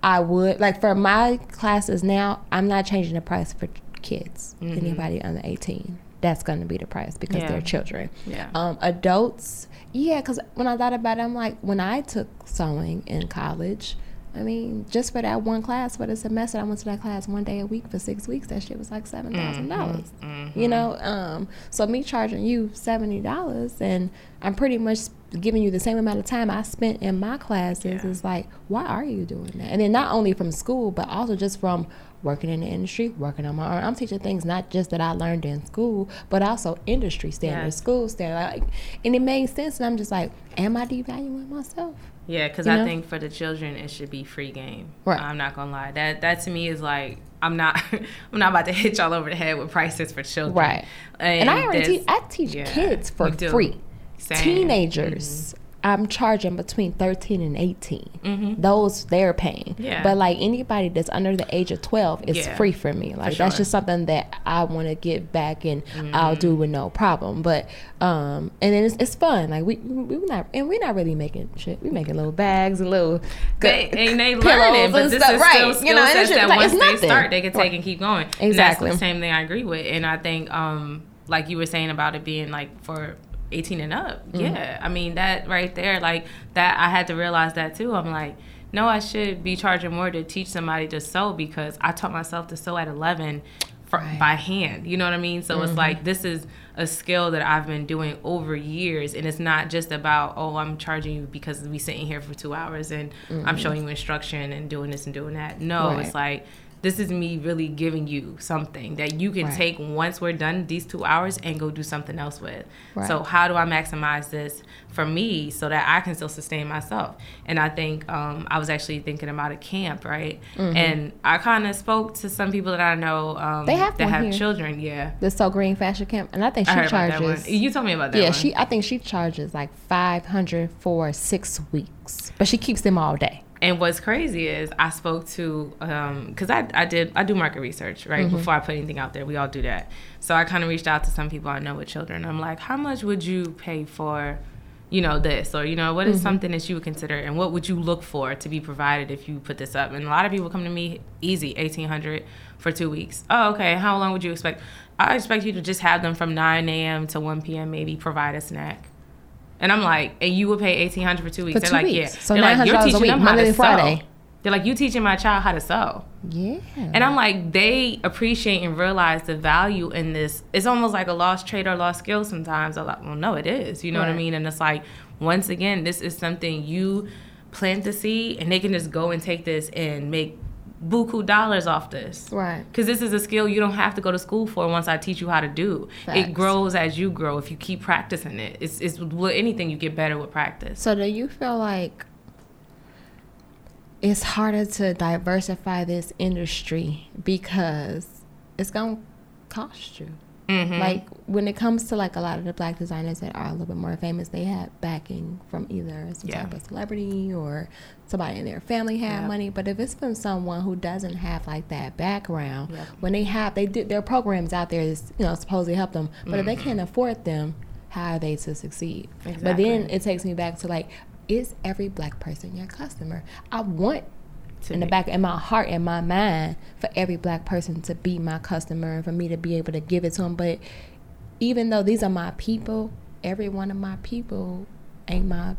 [0.03, 2.41] I would like for my classes now.
[2.51, 3.67] I'm not changing the price for
[4.01, 4.55] kids.
[4.61, 7.51] Anybody under 18, that's going to be the price because Yeah.
[7.51, 8.09] they're children.
[8.25, 8.49] Yeah.
[8.55, 10.19] Um, adults, yeah.
[10.21, 13.95] Because when I thought about it, I'm like, when I took sewing in college.
[14.35, 17.27] I mean, just for that one class for the semester, I went to that class
[17.27, 18.45] one day a week for six weeks.
[18.47, 19.33] That shit was like seven
[19.67, 20.11] dollars.
[20.53, 24.11] You know, um, so me charging you seventy dollars, and
[24.43, 24.99] I'm pretty much
[25.39, 28.03] giving you the same amount of time I spent in my classes.
[28.03, 28.09] Yeah.
[28.09, 29.65] Is like, why are you doing that?
[29.71, 31.87] And then not only from school, but also just from
[32.23, 33.83] working in the industry, working on my own.
[33.83, 37.77] I'm teaching things not just that I learned in school, but also industry standards, Yes.
[37.77, 38.61] school standards.
[38.61, 38.69] Like,
[39.05, 39.79] and it made sense.
[39.79, 41.95] And I'm just like, am I devaluing myself?
[42.25, 42.85] Yeah, because I know?
[42.85, 44.89] think for the children it should be free game.
[45.05, 45.19] Right.
[45.19, 45.91] I'm not gonna lie.
[45.93, 49.29] That that to me is like I'm not I'm not about to hit y'all over
[49.29, 50.55] the head with prices for children.
[50.55, 50.85] Right.
[51.19, 52.03] And, I already teach.
[52.07, 53.77] I teach yeah, kids for free.
[54.17, 54.37] Same.
[54.37, 55.53] Teenagers,
[55.83, 58.09] I'm charging between 13 and 18.
[58.25, 58.61] Mhm.
[58.61, 59.75] Those they're paying.
[59.77, 60.01] Yeah.
[60.03, 63.13] But like anybody that's under the age of 12 is Yeah, free for me.
[63.15, 63.45] Like sure.
[63.45, 66.59] that's just something that I want to get back and I'll do Mm-hmm.
[66.59, 67.41] with no problem.
[67.43, 67.69] But
[68.01, 69.51] um and then it's, it's fun.
[69.51, 71.81] Like we we not and we're not really making shit.
[71.81, 73.21] We making little bags and little
[73.61, 75.35] They, and they pillows learning, but this stuff.
[75.35, 75.73] is Right.
[75.75, 76.97] still You know, sets that like- once they nothing.
[77.09, 77.73] start, they can take Right.
[77.75, 78.25] and keep going.
[78.41, 78.89] And Exactly.
[78.89, 79.85] that's the same thing I agree with.
[79.85, 83.15] And I think, um, like you were saying about it being like for
[83.51, 84.27] 18 and up.
[84.27, 84.39] Mm-hmm.
[84.41, 84.79] Yeah.
[84.81, 87.93] I mean, that right there, like that, I had to realize that too.
[87.95, 88.35] I'm like,
[88.73, 92.47] no, I should be charging more to teach somebody to sew because I taught myself
[92.47, 93.41] to sew at 11
[93.85, 94.19] for, Right.
[94.19, 94.85] by hand.
[94.85, 95.41] You know what I mean?
[95.43, 95.77] So it's Mm-hmm.
[95.77, 99.91] like this is a skill that I've been doing over years, and it's not just
[99.93, 103.11] about oh I'm charging you because we sitting here for two hours and
[103.45, 105.61] I'm showing you instruction and doing this and doing that.
[105.61, 105.95] No, Mm-hmm.
[105.97, 106.05] Right.
[106.05, 106.45] it's like
[106.83, 109.53] this is me really giving you something that you can Right.
[109.55, 112.65] take once we're done these two hours and go do something else with.
[112.95, 113.07] Right.
[113.07, 117.15] So how do I maximize this for me so that I can still sustain myself?
[117.47, 120.39] And I think um, I was actually thinking about a camp, right?
[120.57, 123.65] And I kind of spoke to some people that I know um, Mm-hmm.
[123.65, 124.31] They have that have here.
[124.33, 124.79] children.
[124.79, 127.35] Yeah, the So Green Fashion Camp, and I think I she heard about that one.
[127.35, 127.49] charges.
[127.49, 128.33] You told me about that yeah, one.
[128.33, 128.55] she.
[128.55, 133.15] I think she charges like five hundred for six weeks, but she keeps them all
[133.17, 133.43] day.
[133.61, 135.73] And what's crazy is I spoke to
[136.29, 138.35] because I I did I do market research right Mm-hmm.
[138.37, 139.25] before I put anything out there.
[139.25, 139.91] We all do that.
[140.19, 142.25] So I kind of reached out to some people I know with children.
[142.25, 144.37] I'm like, how much would you pay for,
[144.89, 146.23] you know, this or you know, what is Mm-hmm.
[146.23, 149.27] something that you would consider and what would you look for to be provided if
[149.27, 149.91] you put this up?
[149.91, 152.23] And a lot of people come to me easy eighteen hundred
[152.59, 153.23] for two weeks.
[153.29, 153.73] Oh, okay.
[153.75, 154.61] How long would you expect?
[154.99, 157.05] I expect you to just have them from 9 a.m.
[157.07, 157.69] to 1 p.m.
[157.69, 158.87] Maybe provide a snack.
[159.59, 161.55] And I'm like, and you would pay eighteen hundred for two weeks.
[161.55, 162.07] For They're two like, yeah.
[162.07, 163.99] So They're like, you're a teaching them how Monday to Friday.
[163.99, 164.05] sew.
[164.43, 166.05] They're like, you teaching my child how to sew.
[166.29, 166.59] Yeah.
[166.75, 170.43] And I'm like, they appreciate and realize the value in this.
[170.53, 172.77] It's almost like a lost trade or lost skill sometimes.
[172.77, 173.83] I'm like, well, no, it is.
[173.83, 174.33] You know what I mean?
[174.33, 174.83] And it's like,
[175.19, 177.07] once again, this is something you
[177.51, 180.37] plant the seed and they can just go and take this and make
[180.85, 182.29] buku dollars off this.
[182.31, 182.63] Right.
[182.71, 184.97] Because this is a skill you don't have to go to school for once I
[184.97, 185.89] teach you how to do.
[186.05, 186.19] Facts.
[186.19, 188.57] It grows as you grow if you keep practicing it.
[188.59, 190.79] It's, it's with anything you get better with practice.
[190.79, 192.05] So do you feel like
[194.01, 198.07] it's harder to diversify this industry because
[198.57, 198.99] it's gonna
[199.49, 200.09] cost you?
[200.47, 200.79] Mhm.
[200.79, 203.51] Like when it comes to like a lot of the black designers that are a
[203.51, 206.43] little bit more famous, they have backing from either some Yeah.
[206.43, 207.67] type of celebrity or
[208.05, 209.27] somebody in their family have Yeah.
[209.27, 209.49] money.
[209.49, 213.65] But if it's from someone who doesn't have like that background, when they have they
[213.65, 216.79] did their programs out there is you know supposedly help them, but if they can't
[216.79, 217.55] afford them,
[217.89, 219.09] how are they to succeed?
[219.23, 219.89] But then Mm-hmm.
[219.89, 220.87] It takes me back to like,
[221.27, 223.23] is every black person your customer?
[223.51, 224.05] I want
[224.69, 228.19] in the back in my heart and my mind for every black person to be
[228.19, 230.59] my customer and for me to be able to give it to them but
[231.39, 232.91] even though these are my people
[233.23, 234.65] every one of my people
[235.07, 235.55] ain't my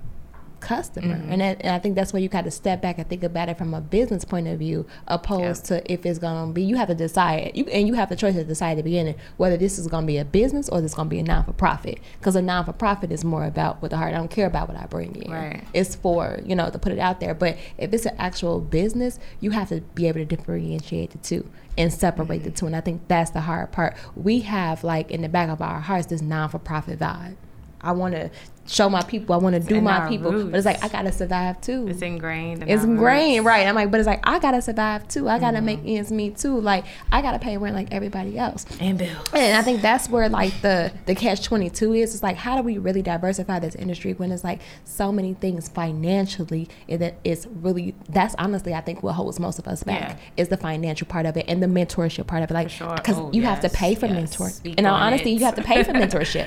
[0.60, 1.16] customer.
[1.16, 1.32] Mm-hmm.
[1.32, 3.48] And, that, and I think that's where you got to step back and think about
[3.48, 6.62] it from a business point of view, opposed to if it's going to be.
[6.62, 9.16] You have to decide, you, and you have the choice to decide at the beginning
[9.36, 11.22] whether this is going to be a business or this is going to be a
[11.22, 11.98] non for profit.
[12.18, 14.14] Because a non for profit is more about with the heart.
[14.14, 15.30] I don't care about what I bring in.
[15.30, 15.64] Right.
[15.74, 17.34] It's for you know to put it out there.
[17.34, 21.48] But if it's an actual business, you have to be able to differentiate the two
[21.78, 22.54] and separate the mm-hmm.
[22.54, 22.66] two.
[22.66, 23.96] And I think that's the hard part.
[24.16, 27.36] We have like in the back of our hearts this non for profit vibe.
[27.80, 28.30] I want to
[28.68, 29.34] show my people.
[29.34, 30.30] I want to do my people.
[30.44, 31.88] But it's like I gotta survive too.
[31.88, 32.62] It's ingrained.
[32.62, 33.46] In It's ingrained, roots.
[33.46, 33.66] right?
[33.66, 35.28] I'm like, but it's like I gotta survive too.
[35.28, 35.88] I gotta make Mm-hmm.
[35.96, 36.60] ends meet too.
[36.60, 38.66] Like I gotta pay rent like everybody else.
[38.80, 39.08] And Bill.
[39.32, 42.14] And I think that's where like the the catch twenty two is.
[42.14, 45.68] It's like how do we really diversify this industry when it's like so many things
[45.68, 50.00] financially and that it's really that's honestly I think what holds most of us back
[50.00, 50.16] Yeah.
[50.36, 52.54] is the financial part of it and the mentorship part of it.
[52.54, 52.94] Like sure.
[52.96, 54.14] because Oh, you have to pay for yes.
[54.14, 54.50] mentor.
[54.50, 55.38] Speak In all on honesty, it.
[55.38, 56.46] you have to pay for mentorship.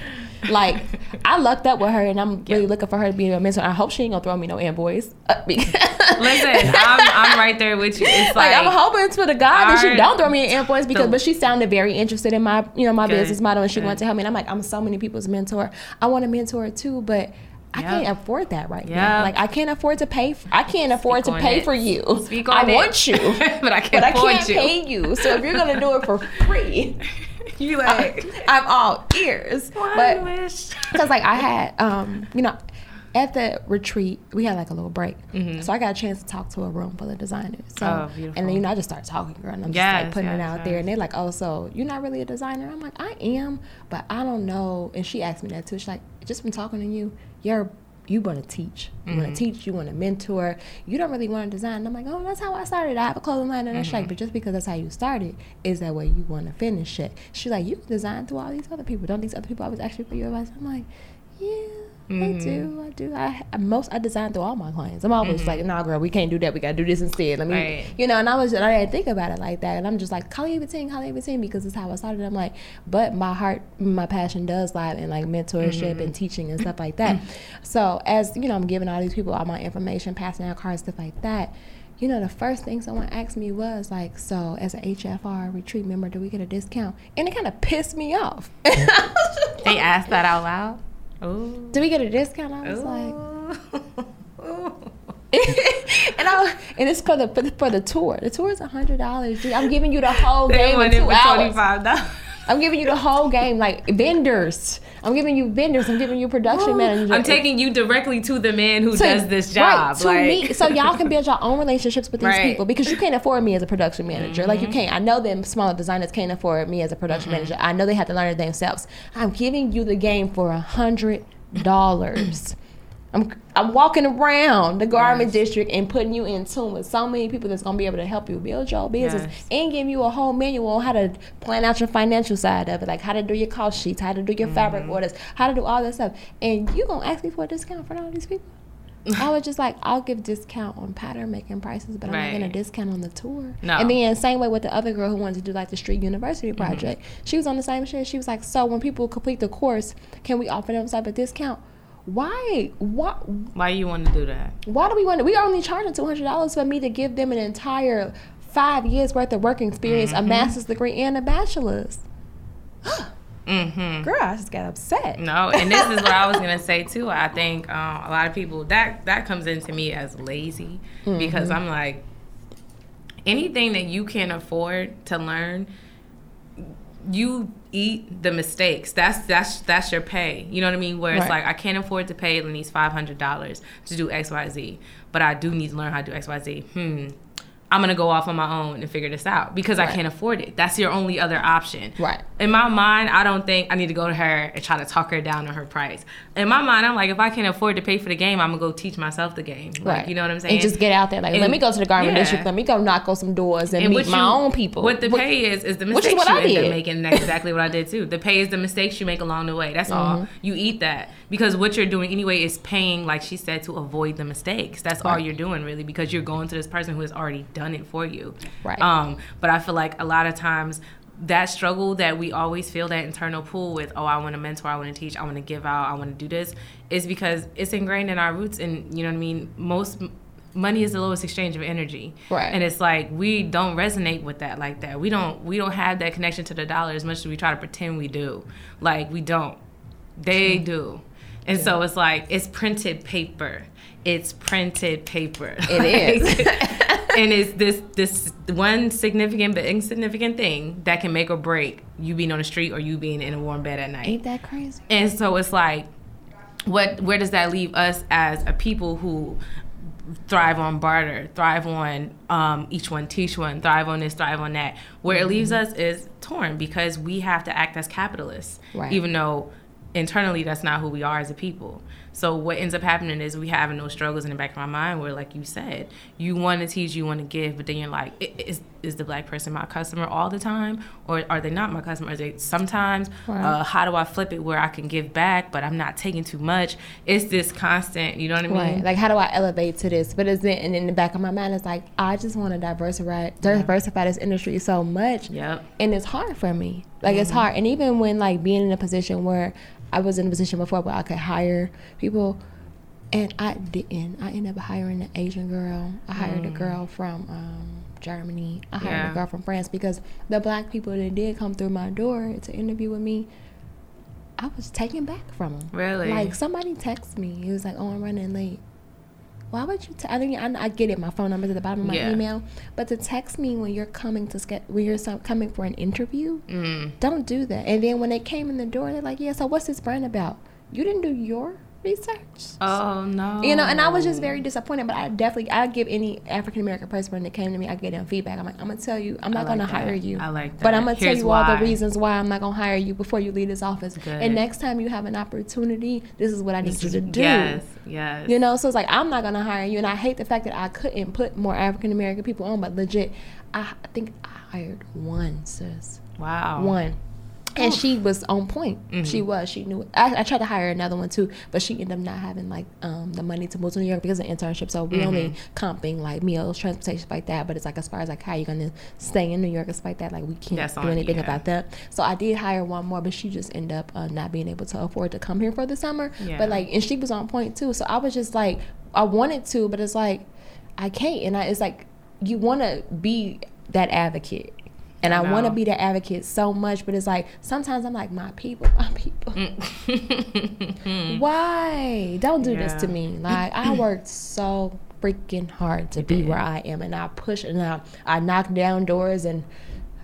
[0.50, 0.84] Like
[1.26, 2.68] I lucked up with her and I'm really Yeah.
[2.68, 3.62] looking for her to be a mentor.
[3.62, 5.14] I hope she ain't gonna throw me no invoice.
[5.48, 8.08] Listen, I'm, I'm right there with you.
[8.08, 10.86] It's like, like, I'm hoping for the God that she don't throw me an invoice
[10.86, 13.64] because, the- but she sounded very interested in my, you know, my Good, business model
[13.64, 13.86] and she good.
[13.86, 14.22] wanted to help me.
[14.22, 15.72] And I'm like, I'm so many people's mentor.
[16.02, 17.32] I want a mentor too, but
[17.74, 17.90] I Yep.
[17.90, 19.22] can't afford that right now.
[19.22, 20.34] Like I can't afford to pay.
[20.34, 21.64] For, I can't afford Speak to pay it.
[21.64, 22.04] for you.
[22.26, 22.76] Speak I it.
[22.76, 23.18] want you,
[23.62, 24.56] but I can't but I can't you.
[24.56, 25.16] pay you.
[25.16, 26.98] So if you're gonna do it for free,
[27.69, 29.69] You I, like, I'm all ears.
[29.74, 30.24] one But
[30.91, 32.58] because like I had, um, you know,
[33.13, 35.17] at the retreat we had like a little break,
[35.62, 37.62] so I got a chance to talk to a room full of designers.
[37.67, 38.02] So Mm-hmm.
[38.02, 38.39] Oh, beautiful.
[38.39, 40.30] and then you know I just started talking, girl, and I'm just Yes, like putting
[40.30, 42.80] it yes, out there, and they're like, "Oh, so you're not really a designer?" I'm
[42.80, 45.78] like, "I am, but I don't know." And she asked me that too.
[45.78, 47.12] She's like, "Just from talking to you,
[47.43, 47.69] you're."
[48.12, 48.89] You want to teach.
[49.06, 49.21] You Mm-hmm.
[49.21, 49.65] want to teach.
[49.67, 50.58] You want to mentor.
[50.86, 51.78] You don't really want to design.
[51.78, 52.97] And I'm like, oh, that's how I started.
[52.97, 53.84] I have a clothing line, and Mm-hmm.
[53.84, 56.54] she's like, but just because that's how you started, is that way you want to
[56.54, 57.12] finish it?
[57.32, 59.08] She's like, you can design through all these other people.
[59.08, 60.52] Don't these other people always ask you for your advice?
[60.58, 60.84] I'm like,
[61.39, 61.65] yeah,
[62.10, 62.40] I Mm-hmm.
[62.40, 62.84] do.
[62.86, 63.14] I do.
[63.14, 65.04] I I- most I design through all my clients.
[65.06, 66.54] I'm always like, nah, girl, we can't do that.
[66.54, 67.40] We gotta do this instead.
[67.40, 67.88] Let me, Mm-hmm.
[67.88, 68.00] Right.
[68.00, 68.16] you know.
[68.18, 69.78] And I was, I didn't think about it like that.
[69.78, 72.22] And I'm just like, Kali Bateen, Kali Bateen, because it's how I started.
[72.22, 72.54] I'm like,
[72.86, 76.00] but my heart, my passion does lie in like mentorship Mm-hmm.
[76.02, 77.20] and teaching and stuff like that.
[77.64, 80.82] so as you know, I'm giving all these people all my information, passing out cards,
[80.82, 81.54] stuff like that.
[82.00, 85.86] You know, the first thing someone asked me was like, "So, as an HFR retreat
[85.86, 88.50] member, do we get a discount?" And it kind of pissed me off.
[89.64, 90.80] They asked that out loud.
[91.24, 91.70] Ooh.
[91.72, 92.54] do we get a discount?
[92.54, 93.14] I was like,
[95.34, 98.20] and I and it's for the for the, for the tour.
[98.22, 99.46] The tour is a hundred dollars.
[99.46, 101.36] I'm giving you the whole They game in went in two for hours.
[101.36, 102.02] twenty five dollars.
[102.48, 104.82] I'm giving you the whole game, like vendors.
[105.04, 105.90] I'm giving you vendors.
[105.90, 107.12] I'm giving you production managers.
[107.12, 109.96] I'm taking you directly to the man who to- does this job.
[109.96, 112.40] Right, to like, me, so y'all can build your own relationships with these Right.
[112.40, 112.50] Mm-hmm.
[112.52, 114.46] people because you can't afford me as a production manager.
[114.46, 114.94] Like you can't.
[114.94, 117.56] I know them smaller designers can't afford me as a production manager.
[117.60, 118.88] I know they have to learn it themselves.
[119.16, 122.56] I'm giving you the game for a hundred dollars.
[123.13, 125.47] I'm I'm walking around the garment Yes.
[125.47, 128.06] district and putting you in tune with so many people that's gonna be able to
[128.06, 129.45] help you build your business Yes.
[129.52, 132.82] and give you a whole manual on how to plan out your financial side of
[132.82, 134.91] it, like how to do your cost sheets, how to do your fabric Mm-hmm.
[134.91, 136.13] orders, how to do all that stuff.
[136.41, 138.45] And you gonna ask me for a discount for all these people?
[139.17, 142.50] I was just like, I'll give discount on pattern making prices, but I'm not gonna
[142.54, 143.56] discount on the tour.
[143.63, 143.74] No.
[143.74, 143.82] Mm-hmm.
[143.82, 146.02] And then same way with the other girl who wanted to do like the street
[146.04, 147.02] university project.
[147.26, 148.06] She was on the same shit.
[148.08, 151.10] She was like, so when people complete the course, can we offer them some type
[151.10, 151.60] of discount?
[152.06, 152.72] Why?
[152.80, 153.12] Why?
[153.54, 154.54] why you want to do that?
[154.66, 155.24] Why do we want to?
[155.24, 158.86] We are only charging two hundred dollars for me to give them an entire five
[158.86, 160.26] years worth of work experience, Mm-hmm.
[160.26, 162.00] a master's degree, and a bachelor's.
[163.48, 164.04] Mm-hmm.
[164.04, 165.20] Girl, I just got upset.
[165.20, 167.10] No, and this is what I was gonna say too.
[167.10, 171.50] I think um, a lot of people that that comes into me as lazy because
[171.50, 172.04] I'm like
[173.26, 175.66] anything that you can afford to learn,
[177.12, 178.92] you eat the mistakes.
[178.92, 180.48] That's that's that's your pay.
[180.50, 181.00] You know what I mean?
[181.00, 181.44] Where it's Right.
[181.44, 184.80] like I can't afford to pay Lenise five hundred dollars to do X Y Z,
[185.12, 186.62] but I do need to learn how to do X Y Z.
[186.74, 187.08] Hmm.
[187.74, 190.42] I'm gonna go off on my own and figure this out because I can't afford
[190.42, 190.58] it.
[190.58, 192.22] That's your only other option Right.
[192.38, 194.84] in my mind, I don't think I need to go to her and try to
[194.84, 196.04] talk her down on her price.
[196.34, 198.52] In my mind, I'm like, if I can't afford to pay for the game, I'm
[198.52, 199.74] gonna go teach myself the game.
[199.82, 200.08] Like, Right.
[200.08, 200.54] you know what I'm saying?
[200.54, 201.20] And just get out there.
[201.20, 202.22] Like, let me go to the garment yeah.
[202.24, 202.46] district.
[202.46, 204.82] Let me go knock on some doors and, And meet my you- own people.
[204.82, 206.63] What the What- pay is is the which is mistakes what I you end did.
[206.65, 207.02] up making.
[207.02, 208.06] That's exactly what I did too.
[208.06, 209.74] The pay is the mistakes you make along the way.
[209.74, 210.20] That's all.
[210.20, 210.26] Mm-hmm.
[210.41, 214.15] You eat that because what you're doing anyway is paying, like she said, to avoid
[214.15, 214.82] the mistakes.
[214.82, 217.76] That's all you're doing really because you're going to this person who has already done
[217.76, 218.36] it for you.
[218.63, 218.82] Right.
[218.82, 220.80] Um, but I feel like a lot of times
[221.22, 224.68] that struggle that we always feel that internal pull with, oh, I want to mentor,
[224.68, 226.54] I want to teach, I want to give out, I want to do this,
[226.90, 228.60] is because it's ingrained in our roots.
[228.60, 229.54] And you know what I mean?
[229.56, 230.02] Most
[230.54, 232.14] money is the lowest exchange of energy.
[232.30, 232.48] Right.
[232.54, 235.00] And it's like we don't resonate with that like that.
[235.00, 237.52] We don't we don't have that connection to the dollar as much as we try
[237.52, 238.46] to pretend we do.
[238.80, 239.58] Like we don't.
[240.18, 241.02] They do.
[241.48, 243.66] And so it's like it's printed paper.
[244.04, 245.56] It's printed paper.
[245.58, 246.48] It is.
[247.18, 252.16] and it's this this one significant but insignificant thing that can make or break you
[252.16, 254.07] being on the street or you being in a warm bed at night.
[254.07, 254.82] Ain't that crazy?
[254.89, 255.88] And so it's like,
[256.66, 257.01] what?
[257.01, 259.38] Where does that leave us as a people who
[260.28, 264.53] thrive on barter, thrive on um, each one teach one, thrive on this, thrive on
[264.53, 264.78] that?
[265.01, 268.91] Where it leaves us is torn because we have to act as capitalists, Right.
[268.93, 269.51] even though
[269.94, 271.82] internally that's not who we are as a people.
[272.14, 274.66] So what ends up happening is we having those struggles in the back of my
[274.66, 275.88] mind where, like you said,
[276.18, 278.96] you want to teach, you want to give, but then you're like, i- is is
[278.96, 282.12] the black person my customer all the time, or are they not my customer?
[282.12, 283.10] Are they sometimes?
[283.28, 283.42] Right.
[283.44, 286.24] Uh, how do I flip it where I can give back, but I'm not taking
[286.24, 286.78] too much?
[287.06, 288.58] It's this constant, you know what I mean?
[288.58, 288.84] Right.
[288.84, 290.14] Like, how do I elevate to this?
[290.14, 292.54] But it's in, and in the back of my mind, it's like, I just want
[292.54, 295.30] to diversify, diversify this industry so much.
[295.30, 295.64] Yep.
[295.80, 296.86] And it's hard for me.
[297.02, 297.22] Like, Mm-hmm.
[297.22, 297.56] it's hard.
[297.56, 299.54] And even when, like, being in a position where
[299.94, 302.38] I was in a position before where I could hire people,
[303.14, 304.22] and I didn't.
[304.22, 305.94] I ended up hiring an Asian girl.
[306.08, 308.62] I hired a girl from um, Germany.
[308.74, 308.91] I hired.
[308.91, 309.12] Yeah.
[309.12, 312.52] a girl from France because the black people that did come through my door to
[312.52, 313.28] interview with me,
[314.38, 315.70] I was taken back from them.
[315.72, 316.10] Really?
[316.10, 317.39] Like somebody texted me.
[317.43, 318.60] He was like, "Oh, I'm running late."
[319.52, 319.93] Why would you?
[319.93, 320.97] T- I mean, I, I get it.
[320.97, 322.12] My phone number's at the bottom of my Yeah.
[322.12, 322.41] email,
[322.76, 325.74] but to text me when you're coming to get when you're some, coming for an
[325.76, 326.93] interview, Mm.
[326.99, 327.66] don't do that.
[327.68, 330.06] And then when they came in the door, they're like, "Yeah, so what's this brand
[330.06, 330.38] about?
[330.72, 333.42] You didn't do your research." Oh no.
[333.44, 334.88] You know, and I was just very disappointed.
[334.88, 337.92] But I definitely, I give any African American person that came to me, I give
[337.92, 338.40] them feedback.
[338.40, 339.72] I'm like, I'm gonna tell you, I'm not like gonna that.
[339.72, 340.18] hire you.
[340.20, 340.64] I like that.
[340.64, 340.74] But.
[340.74, 343.20] I'm gonna tell Here's you all the reasons why I'm not gonna hire you before
[343.20, 343.98] you leave this office.
[343.98, 344.22] Good.
[344.22, 347.02] And next time you have an opportunity, this is what I need This you to
[347.02, 347.20] do.
[347.20, 347.64] Yes.
[347.86, 348.30] Yes.
[348.30, 350.46] You know, so it's like I'm not gonna hire you, and I hate the fact
[350.46, 352.62] that I couldn't put more African American people on.
[352.62, 353.12] But legit,
[353.54, 356.64] I I think I hired one sis, Wow.
[356.64, 356.96] one,
[357.56, 358.80] and she was on point.
[358.91, 359.04] Mm-hmm.
[359.04, 359.49] She was.
[359.49, 359.82] She knew.
[359.82, 359.89] It.
[359.93, 362.66] I, I tried to hire another one too, but she ended up not having like
[362.82, 364.72] um, the money to move to New York because of internship.
[364.72, 365.54] So we only Mm-hmm.
[365.56, 367.47] comping like meals, transportation, like that.
[367.47, 369.99] But it's like as far as like how you're gonna stay in New York like
[369.99, 371.22] that, like we can't That's do anything you.
[371.22, 371.74] about that.
[371.89, 374.66] So I did hire one more, but she just ended up uh, not being able
[374.68, 376.12] to afford to come here for the summer.
[376.20, 376.38] Yeah.
[376.38, 377.74] But like, and she was on point too.
[377.74, 378.60] So I was just like,
[378.93, 380.22] I wanted to, but it's like,
[380.78, 381.22] I can't.
[381.24, 381.86] And I, it's like,
[382.22, 383.39] you want to be
[383.70, 384.54] that advocate.
[385.04, 387.93] And I I, want to be the advocate so much, but it's like sometimes I'm
[387.93, 389.34] like, my people, my people.
[389.34, 391.20] Mm.
[391.20, 392.18] Why?
[392.20, 393.08] Don't do this to me.
[393.08, 396.30] Like I worked so freaking hard to be did.
[396.30, 399.43] where I am, and I push and I, I knock down doors and